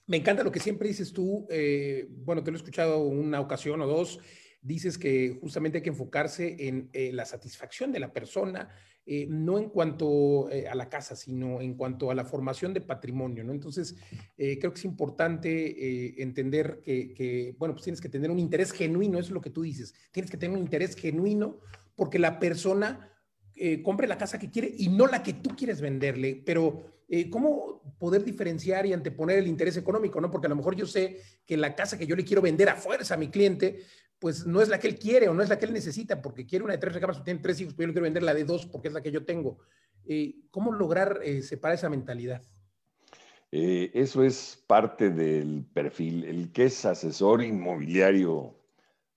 Me 0.05 0.17
encanta 0.17 0.43
lo 0.43 0.51
que 0.51 0.59
siempre 0.59 0.89
dices 0.89 1.13
tú, 1.13 1.47
eh, 1.49 2.07
bueno, 2.09 2.43
te 2.43 2.51
lo 2.51 2.57
he 2.57 2.59
escuchado 2.59 2.99
una 2.99 3.39
ocasión 3.39 3.81
o 3.81 3.87
dos, 3.87 4.19
dices 4.63 4.97
que 4.97 5.37
justamente 5.39 5.77
hay 5.77 5.83
que 5.83 5.91
enfocarse 5.91 6.67
en 6.67 6.89
eh, 6.93 7.11
la 7.13 7.25
satisfacción 7.25 7.91
de 7.91 7.99
la 7.99 8.11
persona, 8.11 8.69
eh, 9.05 9.27
no 9.29 9.59
en 9.59 9.69
cuanto 9.69 10.47
a 10.47 10.75
la 10.75 10.89
casa, 10.89 11.15
sino 11.15 11.61
en 11.61 11.75
cuanto 11.75 12.09
a 12.09 12.15
la 12.15 12.25
formación 12.25 12.73
de 12.73 12.81
patrimonio, 12.81 13.43
¿no? 13.43 13.51
Entonces, 13.51 13.95
creo 14.37 14.71
que 14.71 14.79
es 14.79 14.85
importante 14.85 16.21
entender 16.21 16.79
que, 16.81 17.13
que, 17.13 17.53
bueno, 17.59 17.73
pues 17.73 17.83
tienes 17.83 17.99
que 17.99 18.07
tener 18.07 18.31
un 18.31 18.39
interés 18.39 18.71
genuino, 18.71 19.19
eso 19.19 19.27
es 19.27 19.33
lo 19.33 19.41
que 19.41 19.49
tú 19.49 19.61
dices, 19.61 19.93
tienes 20.11 20.31
que 20.31 20.37
tener 20.37 20.55
un 20.55 20.63
interés 20.63 20.95
genuino 20.95 21.59
porque 21.95 22.17
la 22.17 22.39
persona 22.39 23.13
eh, 23.55 23.83
compre 23.83 24.07
la 24.07 24.17
casa 24.17 24.39
que 24.39 24.49
quiere 24.49 24.73
y 24.75 24.89
no 24.89 25.05
la 25.05 25.21
que 25.21 25.33
tú 25.33 25.51
quieres 25.55 25.79
venderle, 25.79 26.41
pero 26.43 27.03
eh, 27.07 27.29
¿cómo 27.29 27.83
poder 27.99 28.23
diferenciar 28.23 28.87
y 28.87 28.93
anteponer 28.93 29.37
el 29.37 29.47
interés 29.47 29.77
económico? 29.77 30.19
¿no? 30.19 30.31
Porque 30.31 30.47
a 30.47 30.49
lo 30.49 30.55
mejor 30.55 30.75
yo 30.75 30.87
sé 30.87 31.21
que 31.45 31.55
la 31.55 31.75
casa 31.75 31.99
que 31.99 32.07
yo 32.07 32.15
le 32.15 32.25
quiero 32.25 32.41
vender 32.41 32.69
a 32.69 32.75
fuerza 32.75 33.13
a 33.13 33.17
mi 33.17 33.27
cliente, 33.27 33.81
pues 34.23 34.45
no 34.45 34.61
es 34.61 34.69
la 34.69 34.79
que 34.79 34.87
él 34.87 34.97
quiere 34.97 35.27
o 35.27 35.33
no 35.33 35.43
es 35.43 35.49
la 35.49 35.59
que 35.59 35.65
él 35.65 35.73
necesita, 35.73 36.21
porque 36.21 36.45
quiere 36.45 36.63
una 36.63 36.75
de 36.75 36.79
tres 36.79 36.93
recámaras, 36.93 37.25
tiene 37.25 37.41
tres 37.41 37.59
hijos, 37.59 37.73
pero 37.73 37.83
yo 37.83 37.87
le 37.87 37.93
quiero 37.93 38.03
vender 38.05 38.23
la 38.23 38.33
de 38.33 38.45
dos 38.45 38.65
porque 38.65 38.87
es 38.87 38.93
la 38.93 39.01
que 39.03 39.11
yo 39.11 39.25
tengo. 39.25 39.57
¿Cómo 40.49 40.71
lograr 40.71 41.19
separar 41.41 41.75
esa 41.75 41.89
mentalidad? 41.89 42.41
eso 43.51 44.23
es 44.23 44.63
parte 44.65 45.09
del 45.09 45.65
perfil. 45.73 46.23
El 46.23 46.53
que 46.53 46.67
es 46.67 46.85
asesor 46.85 47.43
inmobiliario 47.43 48.55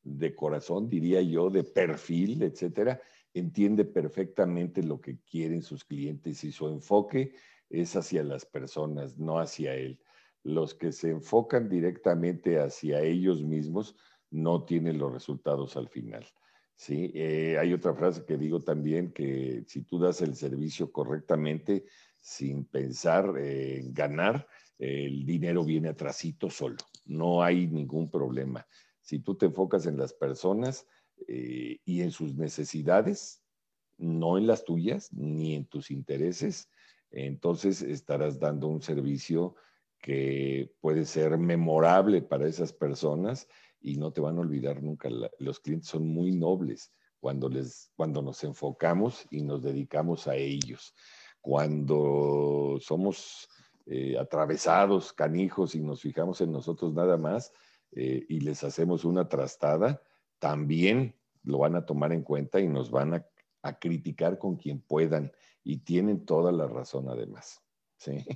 de 0.02 0.34
corazón, 0.34 0.90
diría 0.90 1.22
yo, 1.22 1.50
de 1.50 1.62
perfil, 1.62 2.42
etcétera, 2.42 3.00
entiende 3.32 3.84
perfectamente 3.84 4.82
lo 4.82 5.00
que 5.00 5.20
quieren 5.20 5.62
sus 5.62 5.84
clientes 5.84 6.42
y 6.42 6.50
su 6.50 6.66
enfoque 6.66 7.32
es 7.70 7.94
hacia 7.94 8.24
las 8.24 8.44
personas, 8.44 9.16
no 9.18 9.38
hacia 9.38 9.72
él. 9.76 10.00
Los 10.42 10.74
que 10.74 10.90
se 10.90 11.10
enfocan 11.10 11.68
directamente 11.68 12.58
hacia 12.58 13.02
ellos 13.02 13.44
mismos 13.44 13.94
no 14.30 14.64
tienen 14.64 14.98
los 14.98 15.12
resultados 15.12 15.76
al 15.76 15.88
final. 15.88 16.26
¿sí? 16.74 17.10
Eh, 17.14 17.56
hay 17.58 17.72
otra 17.72 17.94
frase 17.94 18.24
que 18.24 18.36
digo 18.36 18.62
también, 18.62 19.12
que 19.12 19.64
si 19.66 19.82
tú 19.82 19.98
das 19.98 20.20
el 20.22 20.36
servicio 20.36 20.92
correctamente, 20.92 21.86
sin 22.18 22.64
pensar 22.64 23.38
en 23.38 23.94
ganar, 23.94 24.46
el 24.78 25.24
dinero 25.24 25.64
viene 25.64 25.88
atrasito 25.88 26.50
solo. 26.50 26.76
No 27.04 27.42
hay 27.42 27.66
ningún 27.66 28.10
problema. 28.10 28.66
Si 29.00 29.20
tú 29.20 29.36
te 29.36 29.46
enfocas 29.46 29.86
en 29.86 29.96
las 29.96 30.12
personas 30.12 30.86
eh, 31.28 31.78
y 31.84 32.02
en 32.02 32.10
sus 32.10 32.34
necesidades, 32.34 33.42
no 33.96 34.36
en 34.36 34.46
las 34.46 34.64
tuyas 34.64 35.12
ni 35.12 35.54
en 35.54 35.66
tus 35.66 35.90
intereses, 35.90 36.68
entonces 37.10 37.80
estarás 37.80 38.38
dando 38.38 38.68
un 38.68 38.82
servicio 38.82 39.54
que 40.00 40.74
puede 40.80 41.04
ser 41.04 41.38
memorable 41.38 42.20
para 42.22 42.46
esas 42.46 42.72
personas 42.72 43.48
y 43.86 43.96
no 43.98 44.10
te 44.12 44.20
van 44.20 44.36
a 44.36 44.40
olvidar 44.40 44.82
nunca. 44.82 45.08
los 45.38 45.60
clientes 45.60 45.90
son 45.90 46.08
muy 46.08 46.32
nobles 46.32 46.92
cuando, 47.20 47.48
les, 47.48 47.92
cuando 47.94 48.20
nos 48.20 48.42
enfocamos 48.42 49.24
y 49.30 49.42
nos 49.42 49.62
dedicamos 49.62 50.26
a 50.26 50.34
ellos. 50.34 50.92
Cuando 51.40 52.78
somos 52.80 53.48
eh, 53.86 54.18
atravesados, 54.18 55.12
canijos 55.12 55.76
y 55.76 55.80
nos 55.80 56.00
fijamos 56.02 56.40
en 56.40 56.50
nosotros 56.50 56.94
nada 56.94 57.16
más 57.16 57.52
eh, 57.92 58.26
y 58.28 58.40
les 58.40 58.64
hacemos 58.64 59.04
una 59.04 59.28
trastada, 59.28 60.02
también 60.40 61.14
lo 61.44 61.58
van 61.58 61.76
a 61.76 61.86
tomar 61.86 62.12
en 62.12 62.24
cuenta 62.24 62.58
y 62.58 62.66
nos 62.66 62.90
van 62.90 63.14
a, 63.14 63.26
a 63.62 63.78
criticar 63.78 64.36
con 64.36 64.56
quien 64.56 64.80
puedan 64.80 65.30
y 65.62 65.78
tienen 65.78 66.24
toda 66.24 66.50
la 66.50 66.66
razón 66.66 67.08
además. 67.08 67.62
Sí. 67.98 68.26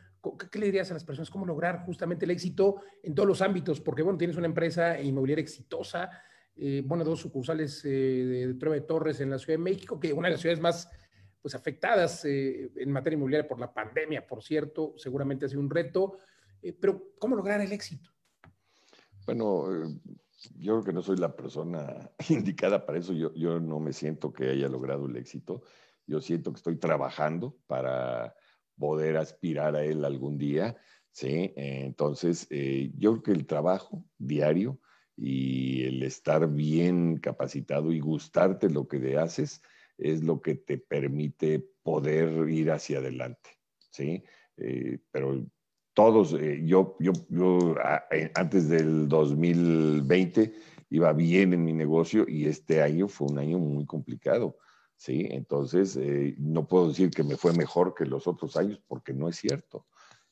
¿Qué 0.52 0.60
le 0.60 0.68
dirías 0.68 0.92
a 0.92 0.94
las 0.94 1.04
personas? 1.04 1.30
¿Cómo 1.30 1.46
lograr 1.46 1.84
justamente 1.86 2.26
el 2.26 2.32
éxito 2.32 2.82
en 3.02 3.16
todos 3.16 3.28
los 3.28 3.42
ámbitos? 3.42 3.82
Porque, 3.82 4.04
bueno, 4.04 4.18
tienes 4.18 4.38
una 4.38 4.46
empresa 4.46 5.00
inmobiliaria 5.02 5.42
exitosa, 5.42 6.12
eh, 6.56 6.84
bueno, 6.86 7.04
dos 7.04 7.20
sucursales 7.20 7.84
eh, 7.86 7.90
de 7.90 8.54
Trueba 8.56 8.76
de 8.76 8.82
Torres 8.82 9.20
en 9.20 9.32
la 9.32 9.40
Ciudad 9.40 9.58
de 9.58 9.64
México, 9.64 10.00
que 10.00 10.14
una 10.14 10.28
de 10.28 10.34
las 10.34 10.42
ciudades 10.42 10.62
más 10.62 10.90
pues, 11.42 11.56
afectadas 11.56 12.24
eh, 12.26 12.72
en 12.76 12.92
materia 12.92 13.16
inmobiliaria 13.16 13.48
por 13.48 13.60
la 13.60 13.74
pandemia, 13.74 14.28
por 14.28 14.44
cierto, 14.44 14.94
seguramente 14.98 15.46
ha 15.46 15.50
sido 15.50 15.62
un 15.62 15.70
reto. 15.70 16.18
pero, 16.80 17.14
¿cómo 17.18 17.36
lograr 17.36 17.62
el 17.62 17.72
éxito? 17.72 18.12
Bueno, 19.26 19.66
yo 20.58 20.74
creo 20.74 20.84
que 20.84 20.94
no 20.94 21.02
soy 21.02 21.18
la 21.18 21.36
persona 21.36 22.12
indicada 22.30 22.86
para 22.86 23.00
eso. 23.00 23.14
Yo 23.14 23.60
no 23.60 23.80
me 23.80 23.94
siento 23.94 24.32
que 24.32 24.50
haya 24.50 24.68
logrado 24.68 25.08
el 25.08 25.16
éxito. 25.16 25.64
Yo 26.06 26.22
siento 26.22 26.52
que 26.52 26.58
estoy 26.58 26.76
trabajando 26.78 27.58
para 27.66 28.36
poder 28.82 29.15
aspirar 29.17 29.76
a 29.76 29.86
él 29.86 30.04
algún 30.04 30.39
día, 30.39 30.76
¿sí? 31.12 31.54
Entonces, 31.56 32.48
eh, 32.50 32.91
yo 32.98 33.12
creo 33.12 33.24
que 33.24 33.32
el 33.39 33.46
trabajo 33.46 34.04
diario 34.17 34.80
y 35.15 35.84
el 35.84 36.02
estar 36.02 36.50
bien 36.50 37.17
capacitado 37.17 37.94
y 37.94 38.00
gustarte 38.00 38.72
lo 38.72 38.88
que 38.88 39.17
haces 39.17 39.62
es 40.00 40.24
lo 40.24 40.41
que 40.41 40.56
te 40.56 40.80
permite 40.80 41.63
poder 41.84 42.50
ir 42.50 42.72
hacia 42.72 42.98
adelante, 42.98 43.52
¿sí? 43.91 44.24
Eh, 44.58 44.98
pero 45.12 45.46
todos, 45.94 46.34
eh, 46.34 46.63
yo, 46.65 46.98
yo, 47.00 47.12
yo 47.30 47.76
antes 48.34 48.67
del 48.67 49.08
2020 49.08 50.54
iba 50.89 51.13
bien 51.13 51.54
en 51.54 51.63
mi 51.63 51.74
negocio 51.74 52.26
y 52.28 52.48
este 52.48 52.82
año 52.82 53.08
fue 53.08 53.28
un 53.28 53.38
año 53.38 53.60
muy 53.60 53.86
complicado. 53.86 54.58
¿Sí? 55.02 55.28
Entonces, 55.32 55.98
eh, 55.98 56.36
no 56.38 56.68
puedo 56.68 56.90
decir 56.90 57.10
que 57.10 57.24
me 57.24 57.36
fue 57.36 57.54
mejor 57.54 57.96
que 57.96 58.06
los 58.06 58.28
otros 58.28 58.56
años 58.56 58.80
porque 58.88 59.14
no 59.14 59.28
es 59.30 59.36
cierto. 59.36 59.88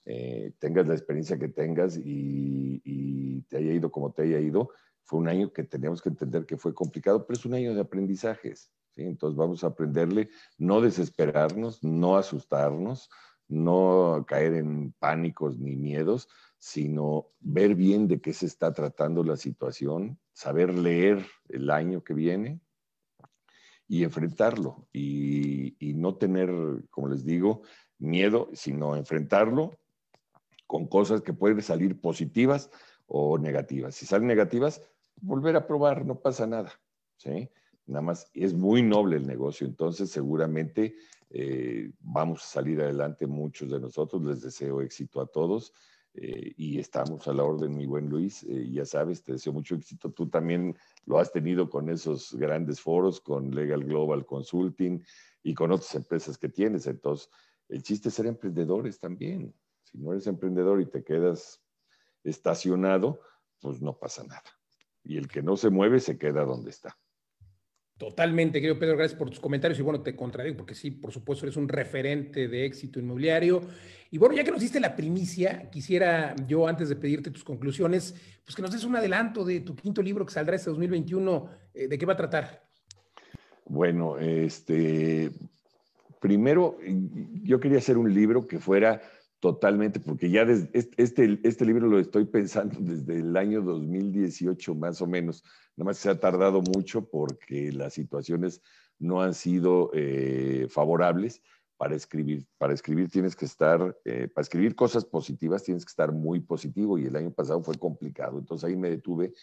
Eh, 0.05 0.53
tengas 0.59 0.87
la 0.87 0.93
experiencia 0.93 1.39
que 1.39 1.49
tengas 1.49 1.97
y, 1.97 3.41
te 3.49 3.57
haya 3.57 3.73
ido 3.73 3.89
como 3.89 4.11
te 4.11 4.21
haya 4.21 4.39
ido, 4.39 4.69
fue 5.03 5.17
un 5.17 5.27
año 5.27 5.51
que 5.51 5.63
teníamos 5.63 6.03
que 6.03 6.09
entender 6.09 6.45
que 6.45 6.55
fue 6.55 6.71
complicado, 6.75 7.25
pero 7.25 7.39
es 7.39 7.45
un 7.45 7.55
año 7.55 7.73
de 7.73 7.81
aprendizajes. 7.81 8.71
¿sí? 8.93 9.01
Entonces 9.01 9.35
vamos 9.35 9.63
a 9.63 9.67
aprenderle, 9.67 10.29
no 10.59 10.81
desesperarnos, 10.81 11.83
no 11.83 12.15
asustarnos, 12.15 13.09
no 13.47 14.23
caer 14.27 14.53
en 14.53 14.93
pánicos 14.99 15.57
ni 15.57 15.75
miedos, 15.75 16.29
sino 16.59 17.31
ver 17.39 17.73
bien 17.73 18.07
de 18.07 18.21
qué 18.21 18.33
se 18.33 18.45
está 18.45 18.71
tratando 18.71 19.23
la 19.23 19.35
situación, 19.35 20.19
saber 20.31 20.77
leer 20.77 21.25
el 21.47 21.71
año 21.71 22.03
que 22.03 22.13
viene 22.13 22.61
y 23.89 24.03
enfrentarlo 24.03 24.87
y, 24.93 25.75
no 25.95 26.15
tener, 26.15 26.49
como 26.91 27.09
les 27.09 27.25
digo, 27.25 27.63
miedo, 27.97 28.49
sino 28.53 28.95
enfrentarlo 28.95 29.77
con 30.67 30.87
cosas 30.87 31.21
que 31.21 31.33
pueden 31.33 31.61
salir 31.61 31.99
positivas 31.99 32.69
o 33.07 33.37
negativas. 33.39 33.95
Si 33.95 34.05
salen 34.05 34.27
negativas, 34.27 34.81
volver 35.19 35.55
a 35.55 35.67
probar, 35.67 36.05
no 36.05 36.19
pasa 36.19 36.45
nada. 36.45 36.71
¿sí? 37.17 37.49
Nada 37.87 38.03
más 38.03 38.29
es 38.33 38.53
muy 38.53 38.83
noble 38.83 39.17
el 39.17 39.25
negocio, 39.25 39.65
entonces 39.65 40.11
seguramente 40.11 40.95
eh, 41.31 41.91
vamos 41.99 42.43
a 42.43 42.47
salir 42.47 42.79
adelante 42.79 43.25
muchos 43.25 43.71
de 43.71 43.79
nosotros. 43.79 44.23
Les 44.23 44.41
deseo 44.41 44.81
éxito 44.81 45.19
a 45.19 45.25
todos 45.25 45.73
eh, 46.13 46.53
y 46.57 46.79
estamos 46.79 47.27
a 47.27 47.33
la 47.33 47.43
orden, 47.43 47.75
mi 47.75 47.85
buen 47.85 48.09
Luis. 48.09 48.43
Eh, 48.43 48.69
ya 48.71 48.85
sabes, 48.85 49.23
te 49.23 49.33
deseo 49.33 49.53
mucho 49.53 49.75
éxito. 49.75 50.11
Tú 50.11 50.27
también 50.29 50.75
lo 51.05 51.19
has 51.19 51.31
tenido 51.31 51.69
con 51.69 51.89
esos 51.89 52.33
grandes 52.35 52.81
foros, 52.81 53.21
con 53.21 53.51
Legal 53.51 53.83
Global 53.83 54.25
Consulting 54.25 55.03
y 55.43 55.53
con 55.53 55.71
otras 55.71 55.93
empresas 55.95 56.37
que 56.37 56.49
tienes. 56.49 56.87
Entonces, 56.87 57.29
el 57.67 57.83
chiste 57.83 58.09
es 58.09 58.15
ser 58.15 58.25
emprendedores 58.25 58.99
también. 58.99 59.53
Si 59.83 59.97
no 59.97 60.11
eres 60.11 60.27
emprendedor 60.27 60.81
y 60.81 60.85
te 60.85 61.03
quedas 61.03 61.61
estacionado, 62.23 63.21
pues 63.61 63.81
no 63.81 63.97
pasa 63.97 64.23
nada. 64.23 64.43
Y 65.03 65.17
el 65.17 65.27
que 65.27 65.41
no 65.41 65.57
se 65.57 65.69
mueve 65.69 65.99
se 65.99 66.17
queda 66.17 66.43
donde 66.43 66.71
está. 66.71 66.97
Totalmente, 67.99 68.61
querido 68.61 68.79
Pedro, 68.79 68.95
gracias 68.95 69.19
por 69.19 69.29
tus 69.29 69.41
comentarios 69.41 69.77
y 69.77 69.81
bueno, 69.81 69.99
te 69.99 70.15
contradigo 70.15 70.55
porque 70.55 70.73
sí, 70.73 70.89
por 70.89 71.11
supuesto, 71.11 71.45
eres 71.45 71.57
un 71.57 71.67
referente 71.67 72.47
de 72.47 72.65
éxito 72.65 72.97
inmobiliario. 72.97 73.61
Y 74.09 74.17
bueno, 74.17 74.33
ya 74.33 74.45
que 74.45 74.51
nos 74.51 74.61
diste 74.61 74.79
la 74.79 74.95
primicia, 74.95 75.69
quisiera 75.69 76.33
yo 76.47 76.65
antes 76.65 76.87
de 76.87 76.95
pedirte 76.95 77.29
tus 77.29 77.43
conclusiones, 77.43 78.15
pues 78.45 78.55
que 78.55 78.61
nos 78.61 78.71
des 78.71 78.85
un 78.85 78.95
adelanto 78.95 79.43
de 79.43 79.59
tu 79.59 79.75
quinto 79.75 80.01
libro 80.01 80.25
que 80.25 80.31
saldrá 80.31 80.55
este 80.55 80.69
2021, 80.69 81.49
eh, 81.73 81.87
¿de 81.89 81.97
qué 81.97 82.05
va 82.05 82.13
a 82.13 82.15
tratar? 82.15 82.63
Bueno, 83.65 84.17
este, 84.17 85.31
primero, 86.21 86.77
yo 87.43 87.59
quería 87.59 87.79
hacer 87.79 87.97
un 87.97 88.13
libro 88.13 88.47
que 88.47 88.59
fuera 88.59 89.01
Totalmente, 89.39 90.01
porque 90.01 90.29
ya 90.29 90.41
este, 90.41 91.39
este 91.43 91.65
libro 91.65 91.87
lo 91.87 91.97
estoy 91.97 92.25
pensando 92.25 92.77
desde 92.79 93.19
el 93.19 93.37
año 93.37 93.61
2018 93.61 94.75
más 94.75 95.01
o 95.01 95.07
menos. 95.07 95.43
Nada 95.77 95.85
más 95.85 95.97
se 95.97 96.09
ha 96.09 96.19
tardado 96.19 96.61
mucho 96.61 97.09
porque 97.09 97.71
las 97.71 97.93
situaciones 97.93 98.61
no 98.97 99.21
han 99.21 99.33
sido 99.33 99.91
eh, 99.93 100.67
favorables 100.69 101.41
para 101.77 101.95
escribir. 101.95 102.45
Para 102.57 102.73
escribir 102.73 103.09
tienes 103.09 103.37
que 103.37 103.45
estar, 103.45 103.97
eh, 104.03 104.27
para 104.27 104.43
escribir 104.43 104.75
cosas 104.75 105.05
positivas 105.05 105.63
tienes 105.63 105.85
que 105.85 105.91
estar 105.91 106.11
muy 106.11 106.41
positivo 106.41 106.97
y 106.97 107.05
el 107.05 107.15
año 107.15 107.31
pasado 107.31 107.63
fue 107.63 107.75
complicado. 107.75 108.39
Entonces 108.39 108.69
ahí 108.69 108.75
me 108.75 108.89
detuve. 108.89 109.33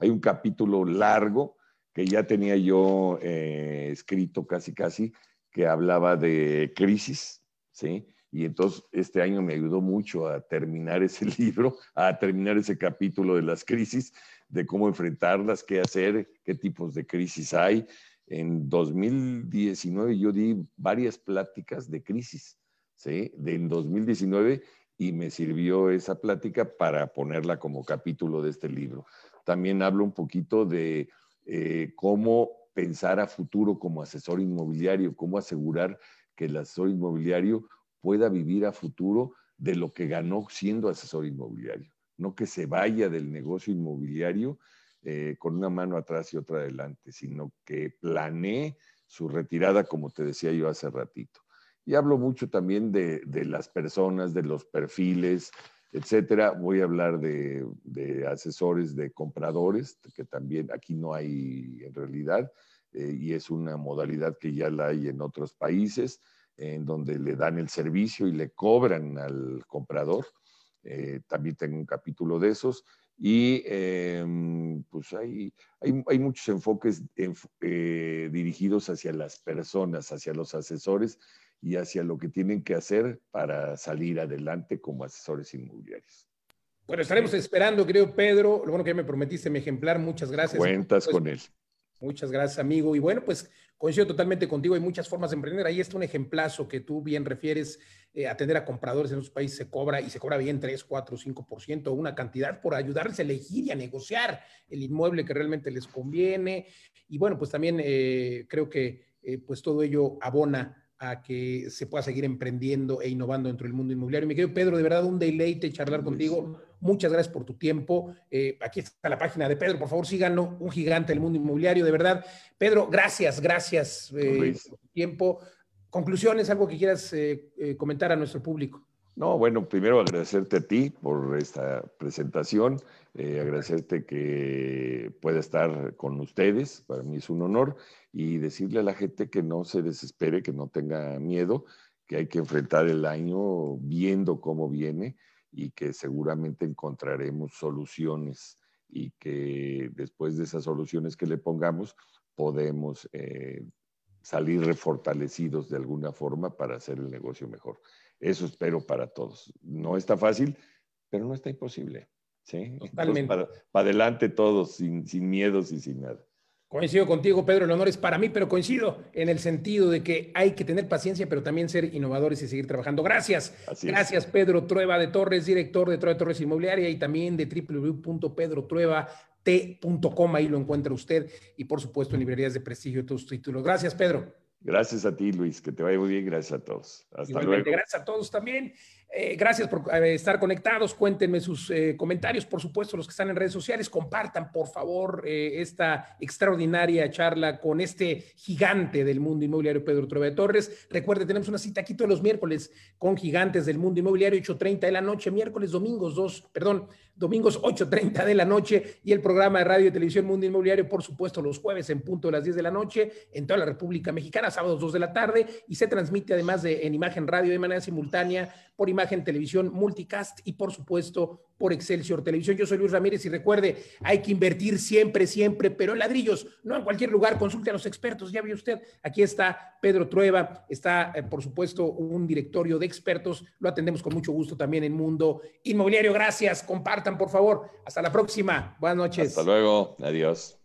Hay 0.00 0.10
un 0.10 0.18
capítulo 0.18 0.84
largo 0.84 1.56
que 1.92 2.04
ya 2.04 2.26
tenía 2.26 2.56
yo 2.56 3.20
eh, 3.22 3.90
escrito 3.92 4.44
casi 4.48 4.74
casi 4.74 5.12
que 5.52 5.68
hablaba 5.68 6.16
de 6.16 6.72
crisis, 6.74 7.40
¿sí? 7.70 8.08
Y 8.34 8.44
entonces 8.44 8.82
este 8.90 9.22
año 9.22 9.42
me 9.42 9.54
ayudó 9.54 9.80
mucho 9.80 10.26
a 10.26 10.40
terminar 10.40 11.04
ese 11.04 11.24
libro, 11.38 11.76
a 11.94 12.18
terminar 12.18 12.58
ese 12.58 12.76
capítulo 12.76 13.36
de 13.36 13.42
las 13.42 13.64
crisis, 13.64 14.12
de 14.48 14.66
cómo 14.66 14.88
enfrentarlas, 14.88 15.62
qué 15.62 15.80
hacer, 15.80 16.28
qué 16.42 16.56
tipos 16.56 16.94
de 16.94 17.06
crisis 17.06 17.54
hay. 17.54 17.86
En 18.26 18.68
2019 18.68 20.18
yo 20.18 20.32
di 20.32 20.66
varias 20.76 21.16
pláticas 21.16 21.88
de 21.88 22.02
crisis, 22.02 22.58
¿sí? 22.96 23.32
De 23.36 23.54
en 23.54 23.68
2019 23.68 24.62
y 24.98 25.12
me 25.12 25.30
sirvió 25.30 25.90
esa 25.90 26.20
plática 26.20 26.76
para 26.76 27.12
ponerla 27.12 27.60
como 27.60 27.84
capítulo 27.84 28.42
de 28.42 28.50
este 28.50 28.68
libro. 28.68 29.06
También 29.44 29.80
hablo 29.80 30.02
un 30.02 30.12
poquito 30.12 30.64
de 30.64 31.08
eh, 31.46 31.92
cómo 31.94 32.50
pensar 32.74 33.20
a 33.20 33.28
futuro 33.28 33.78
como 33.78 34.02
asesor 34.02 34.40
inmobiliario, 34.40 35.14
cómo 35.14 35.38
asegurar 35.38 36.00
que 36.34 36.46
el 36.46 36.56
asesor 36.56 36.88
inmobiliario 36.88 37.68
pueda 38.04 38.28
vivir 38.28 38.66
a 38.66 38.72
futuro 38.72 39.32
de 39.56 39.74
lo 39.76 39.94
que 39.94 40.06
ganó 40.06 40.46
siendo 40.50 40.90
asesor 40.90 41.24
inmobiliario, 41.24 41.90
no 42.18 42.34
que 42.34 42.44
se 42.44 42.66
vaya 42.66 43.08
del 43.08 43.32
negocio 43.32 43.72
inmobiliario 43.72 44.58
eh, 45.02 45.36
con 45.38 45.56
una 45.56 45.70
mano 45.70 45.96
atrás 45.96 46.34
y 46.34 46.36
otra 46.36 46.58
adelante, 46.58 47.12
sino 47.12 47.54
que 47.64 47.96
planee 47.98 48.76
su 49.06 49.26
retirada, 49.26 49.84
como 49.84 50.10
te 50.10 50.22
decía 50.22 50.52
yo 50.52 50.68
hace 50.68 50.90
ratito. 50.90 51.40
Y 51.86 51.94
hablo 51.94 52.18
mucho 52.18 52.50
también 52.50 52.92
de, 52.92 53.22
las 53.46 53.70
personas, 53.70 54.34
de 54.34 54.42
los 54.42 54.66
perfiles, 54.66 55.50
etcétera. 55.90 56.50
Voy 56.50 56.82
a 56.82 56.84
hablar 56.84 57.20
de, 57.20 58.26
asesores 58.28 58.94
de 58.94 59.12
compradores, 59.12 59.98
que 60.14 60.24
también 60.24 60.68
aquí 60.74 60.94
no 60.94 61.14
hay 61.14 61.78
en 61.82 61.94
realidad, 61.94 62.52
eh, 62.92 63.16
y 63.18 63.32
es 63.32 63.48
una 63.48 63.78
modalidad 63.78 64.36
que 64.38 64.52
ya 64.52 64.68
la 64.68 64.88
hay 64.88 65.08
en 65.08 65.22
otros 65.22 65.54
países 65.54 66.20
en 66.56 66.84
donde 66.84 67.18
le 67.18 67.36
dan 67.36 67.58
el 67.58 67.68
servicio 67.68 68.26
y 68.26 68.32
le 68.32 68.50
cobran 68.50 69.18
al 69.18 69.64
comprador. 69.66 70.26
Eh, 70.82 71.20
también 71.26 71.56
tengo 71.56 71.76
un 71.76 71.86
capítulo 71.86 72.38
de 72.38 72.50
esos. 72.50 72.84
Y 73.16 73.62
em, 73.66 74.82
pues 74.84 75.12
hay, 75.12 75.52
hay, 75.80 76.18
muchos 76.18 76.48
enfoques 76.48 77.02
eh, 77.16 78.28
dirigidos 78.32 78.90
hacia 78.90 79.12
las 79.12 79.38
personas, 79.38 80.10
hacia 80.10 80.34
los 80.34 80.54
asesores 80.54 81.20
y 81.60 81.76
hacia 81.76 82.02
lo 82.02 82.18
que 82.18 82.28
tienen 82.28 82.62
que 82.64 82.74
hacer 82.74 83.20
para 83.30 83.76
salir 83.76 84.18
adelante 84.18 84.80
como 84.80 85.04
asesores 85.04 85.54
inmobiliarios. 85.54 86.28
Bueno, 86.86 87.02
estaremos 87.02 87.32
esperando, 87.34 87.86
creo, 87.86 88.14
Pedro. 88.14 88.62
Lo 88.64 88.72
bueno 88.72 88.84
que 88.84 88.92
me 88.92 89.04
prometiste 89.04 89.48
mi 89.48 89.60
ejemplar. 89.60 89.98
Muchas 89.98 90.30
gracias. 90.30 90.58
Cuentas 90.58 91.08
con 91.08 91.26
él. 91.26 91.40
Muchas 92.04 92.30
gracias, 92.30 92.58
amigo. 92.58 92.94
Y 92.94 92.98
bueno, 92.98 93.24
pues 93.24 93.50
coincido 93.78 94.06
totalmente 94.06 94.46
contigo. 94.46 94.74
Hay 94.74 94.80
muchas 94.80 95.08
formas 95.08 95.30
de 95.30 95.36
emprender. 95.36 95.66
Ahí 95.66 95.80
está 95.80 95.96
un 95.96 96.02
ejemplazo 96.02 96.68
que 96.68 96.80
tú 96.80 97.02
bien 97.02 97.24
refieres. 97.24 97.80
Eh, 98.12 98.28
atender 98.28 98.56
a 98.56 98.64
compradores 98.64 99.10
en 99.10 99.18
otros 99.18 99.32
países 99.32 99.56
se 99.56 99.68
cobra 99.68 100.00
y 100.00 100.08
se 100.08 100.20
cobra 100.20 100.36
bien 100.36 100.60
3, 100.60 100.84
4, 100.84 101.16
5%, 101.16 101.92
una 101.92 102.14
cantidad 102.14 102.60
por 102.60 102.76
ayudarles 102.76 103.18
a 103.18 103.22
elegir 103.22 103.64
y 103.64 103.70
a 103.72 103.74
negociar 103.74 104.40
el 104.68 104.84
inmueble 104.84 105.24
que 105.24 105.34
realmente 105.34 105.70
les 105.72 105.88
conviene. 105.88 106.68
Y 107.08 107.18
bueno, 107.18 107.36
pues 107.36 107.50
también 107.50 107.80
eh, 107.82 108.46
creo 108.48 108.70
que 108.70 109.02
eh, 109.20 109.38
pues 109.38 109.62
todo 109.62 109.82
ello 109.82 110.16
abona 110.20 110.83
a 111.10 111.22
que 111.22 111.70
se 111.70 111.86
pueda 111.86 112.02
seguir 112.02 112.24
emprendiendo 112.24 113.00
e 113.02 113.08
innovando 113.08 113.48
dentro 113.48 113.66
del 113.66 113.74
mundo 113.74 113.92
inmobiliario. 113.92 114.28
Mi 114.28 114.34
querido 114.34 114.54
Pedro, 114.54 114.76
de 114.76 114.82
verdad 114.82 115.04
un 115.04 115.18
deleite 115.18 115.72
charlar 115.72 116.02
contigo. 116.02 116.58
Muchas 116.80 117.12
gracias 117.12 117.32
por 117.32 117.44
tu 117.44 117.54
tiempo. 117.54 118.14
Eh, 118.30 118.58
aquí 118.60 118.80
está 118.80 119.08
la 119.08 119.18
página 119.18 119.48
de 119.48 119.56
Pedro, 119.56 119.78
por 119.78 119.88
favor 119.88 120.06
síganlo, 120.06 120.56
un 120.60 120.70
gigante 120.70 121.12
del 121.12 121.20
mundo 121.20 121.38
inmobiliario, 121.38 121.84
de 121.84 121.90
verdad. 121.90 122.24
Pedro, 122.58 122.88
gracias, 122.88 123.40
gracias 123.40 124.12
eh, 124.16 124.54
por 124.68 124.78
tu 124.78 124.88
tiempo. 124.92 125.40
Conclusiones, 125.90 126.50
algo 126.50 126.66
que 126.66 126.76
quieras 126.76 127.12
eh, 127.12 127.76
comentar 127.78 128.12
a 128.12 128.16
nuestro 128.16 128.42
público. 128.42 128.86
No, 129.16 129.38
bueno, 129.38 129.68
primero 129.68 130.00
agradecerte 130.00 130.56
a 130.56 130.60
ti 130.60 130.90
por 130.90 131.38
esta 131.38 131.82
presentación, 131.98 132.80
agradecerte 133.16 134.04
que 134.04 135.12
pueda 135.22 135.38
estar 135.38 135.94
con 135.94 136.18
ustedes, 136.18 136.82
para 136.84 137.04
mí 137.04 137.18
es 137.18 137.30
un 137.30 137.42
honor, 137.42 137.76
y 138.16 138.38
decirle 138.38 138.78
a 138.78 138.84
la 138.84 138.94
gente 138.94 139.28
que 139.28 139.42
no 139.42 139.64
se 139.64 139.82
desespere, 139.82 140.40
que 140.40 140.52
no 140.52 140.68
tenga 140.68 141.18
miedo, 141.18 141.64
que 142.06 142.16
hay 142.16 142.28
que 142.28 142.38
enfrentar 142.38 142.86
el 142.86 143.06
año 143.06 143.76
viendo 143.78 144.40
cómo 144.40 144.70
viene 144.70 145.16
y 145.50 145.72
que 145.72 145.92
seguramente 145.92 146.64
encontraremos 146.64 147.54
soluciones 147.54 148.60
y 148.88 149.10
que 149.18 149.90
después 149.94 150.36
de 150.36 150.44
esas 150.44 150.62
soluciones 150.62 151.16
que 151.16 151.26
le 151.26 151.38
pongamos 151.38 151.96
podemos 152.36 153.08
eh, 153.12 153.66
salir 154.22 154.60
refortalecidos 154.64 155.68
de 155.68 155.78
alguna 155.78 156.12
forma 156.12 156.56
para 156.56 156.76
hacer 156.76 156.98
el 156.98 157.10
negocio 157.10 157.48
mejor. 157.48 157.80
Eso 158.20 158.46
espero 158.46 158.86
para 158.86 159.08
todos. 159.08 159.52
No 159.60 159.96
está 159.96 160.16
fácil, 160.16 160.56
pero 161.10 161.26
no 161.26 161.34
está 161.34 161.50
imposible. 161.50 162.08
¿sí? 162.44 162.78
Totalmente. 162.78 163.26
Para, 163.26 163.48
adelante 163.72 164.28
todos, 164.28 164.76
sin, 164.76 165.04
sin 165.04 165.28
miedos 165.28 165.72
y 165.72 165.80
sin 165.80 166.02
nada. 166.02 166.24
Coincido 166.74 167.06
contigo, 167.06 167.46
Pedro, 167.46 167.66
el 167.66 167.70
honor 167.70 167.86
es 167.86 167.96
para 167.96 168.18
mí, 168.18 168.30
pero 168.30 168.48
coincido 168.48 169.04
en 169.12 169.28
el 169.28 169.38
sentido 169.38 169.90
de 169.90 170.02
que 170.02 170.32
hay 170.34 170.56
que 170.56 170.64
tener 170.64 170.88
paciencia, 170.88 171.28
pero 171.28 171.40
también 171.40 171.68
ser 171.68 171.94
innovadores 171.94 172.42
y 172.42 172.48
seguir 172.48 172.66
trabajando. 172.66 173.04
Gracias. 173.04 173.54
Gracias, 173.80 174.26
Pedro 174.26 174.64
Trueba 174.64 174.98
de 174.98 175.06
Torres, 175.06 175.46
director 175.46 175.88
de 175.88 175.98
Trueba 175.98 176.18
Torres 176.18 176.40
Inmobiliaria 176.40 176.88
y 176.88 176.96
también 176.96 177.36
de 177.36 177.46
www.pedrotrueba.t.com. 177.46 180.34
Ahí 180.34 180.48
lo 180.48 180.58
encuentra 180.58 180.92
usted 180.92 181.30
y, 181.56 181.66
por 181.66 181.80
supuesto, 181.80 182.16
en 182.16 182.20
librerías 182.20 182.54
de 182.54 182.60
prestigio 182.60 183.02
de 183.02 183.06
tus 183.06 183.24
títulos. 183.24 183.62
Gracias, 183.62 183.94
Pedro. 183.94 184.34
Gracias 184.60 185.04
a 185.04 185.14
ti, 185.14 185.30
Luis. 185.30 185.60
Que 185.60 185.70
te 185.70 185.84
vaya 185.84 185.96
muy 185.96 186.08
bien. 186.08 186.26
Gracias 186.26 186.60
a 186.60 186.64
todos. 186.64 187.06
Hasta 187.12 187.40
luego. 187.40 187.70
Gracias 187.70 188.02
a 188.02 188.04
todos 188.04 188.32
también. 188.32 188.74
Eh, 189.16 189.36
gracias 189.36 189.68
por 189.68 189.84
eh, 189.94 190.14
estar 190.14 190.40
conectados. 190.40 190.92
Cuéntenme 190.92 191.38
sus 191.38 191.70
eh, 191.70 191.94
comentarios, 191.96 192.44
por 192.44 192.60
supuesto, 192.60 192.96
los 192.96 193.06
que 193.06 193.12
están 193.12 193.30
en 193.30 193.36
redes 193.36 193.52
sociales. 193.52 193.88
Compartan, 193.88 194.50
por 194.50 194.66
favor, 194.66 195.22
esta 195.24 196.16
extraordinaria 196.18 197.08
charla 197.10 197.60
con 197.60 197.80
este 197.80 198.24
gigante 198.34 199.04
del 199.04 199.20
mundo 199.20 199.44
inmobiliario, 199.44 199.84
Pedro 199.84 200.20
de 200.20 200.32
Torres. 200.32 200.88
Recuerde, 200.90 201.26
tenemos 201.26 201.48
una 201.48 201.58
cita 201.58 201.82
aquí 201.82 201.94
todos 201.94 202.08
los 202.08 202.22
miércoles 202.22 202.72
con 202.98 203.16
gigantes 203.16 203.66
del 203.66 203.78
mundo 203.78 204.00
inmobiliario, 204.00 204.40
8.30 204.40 204.80
de 204.80 204.92
la 204.92 205.00
noche, 205.00 205.30
miércoles, 205.30 205.70
domingos 205.70 206.16
2, 206.16 206.48
perdón, 206.52 206.88
domingos 207.16 207.60
8.30 207.62 208.24
de 208.24 208.34
la 208.34 208.44
noche 208.44 209.00
y 209.04 209.12
el 209.12 209.20
programa 209.20 209.60
de 209.60 209.64
radio 209.64 209.88
y 209.88 209.90
televisión 209.90 210.26
Mundo 210.26 210.46
Inmobiliario, 210.46 210.88
por 210.88 211.02
supuesto, 211.02 211.40
los 211.40 211.58
jueves 211.58 211.88
en 211.90 212.00
punto 212.00 212.28
de 212.28 212.32
las 212.32 212.44
10 212.44 212.56
de 212.56 212.62
la 212.62 212.70
noche 212.70 213.12
en 213.32 213.46
toda 213.46 213.58
la 213.58 213.64
República 213.64 214.12
Mexicana, 214.12 214.50
sábados 214.50 214.80
2 214.80 214.92
de 214.92 214.98
la 214.98 215.12
tarde 215.12 215.46
y 215.68 215.74
se 215.76 215.86
transmite 215.86 216.34
además 216.34 216.62
de 216.62 216.86
en 216.86 216.94
imagen 216.94 217.26
radio 217.26 217.52
de 217.52 217.58
manera 217.58 217.80
simultánea 217.80 218.52
por 218.76 218.88
imagen 218.88 219.22
televisión 219.22 219.72
multicast 219.72 220.40
y 220.44 220.54
por 220.54 220.72
supuesto 220.72 221.40
por 221.58 221.72
Excelsior 221.72 222.22
Televisión. 222.22 222.56
Yo 222.56 222.66
soy 222.66 222.78
Luis 222.78 222.92
Ramírez 222.92 223.24
y 223.26 223.28
recuerde, 223.28 223.82
hay 224.00 224.20
que 224.20 224.32
invertir 224.32 224.78
siempre, 224.78 225.26
siempre, 225.26 225.70
pero 225.70 225.92
en 225.92 225.98
ladrillos, 225.98 226.46
no 226.62 226.76
en 226.76 226.82
cualquier 226.82 227.10
lugar, 227.10 227.38
consulte 227.38 227.70
a 227.70 227.72
los 227.72 227.86
expertos, 227.86 228.32
ya 228.32 228.42
vio 228.42 228.54
usted, 228.54 228.80
aquí 229.02 229.22
está 229.22 229.78
Pedro 229.80 230.08
Trueba, 230.08 230.66
está 230.68 231.12
eh, 231.14 231.22
por 231.22 231.42
supuesto 231.42 231.84
un 231.84 232.26
directorio 232.26 232.78
de 232.78 232.86
expertos, 232.86 233.44
lo 233.58 233.68
atendemos 233.68 234.02
con 234.02 234.14
mucho 234.14 234.32
gusto 234.32 234.56
también 234.56 234.84
en 234.84 234.92
Mundo 234.92 235.42
Inmobiliario. 235.64 236.12
Gracias, 236.12 236.62
compartan 236.62 237.18
por 237.18 237.30
favor. 237.30 237.70
Hasta 237.84 238.02
la 238.02 238.12
próxima. 238.12 238.76
Buenas 238.80 238.96
noches. 238.96 239.28
Hasta 239.28 239.42
luego. 239.42 239.96
Adiós. 240.00 240.58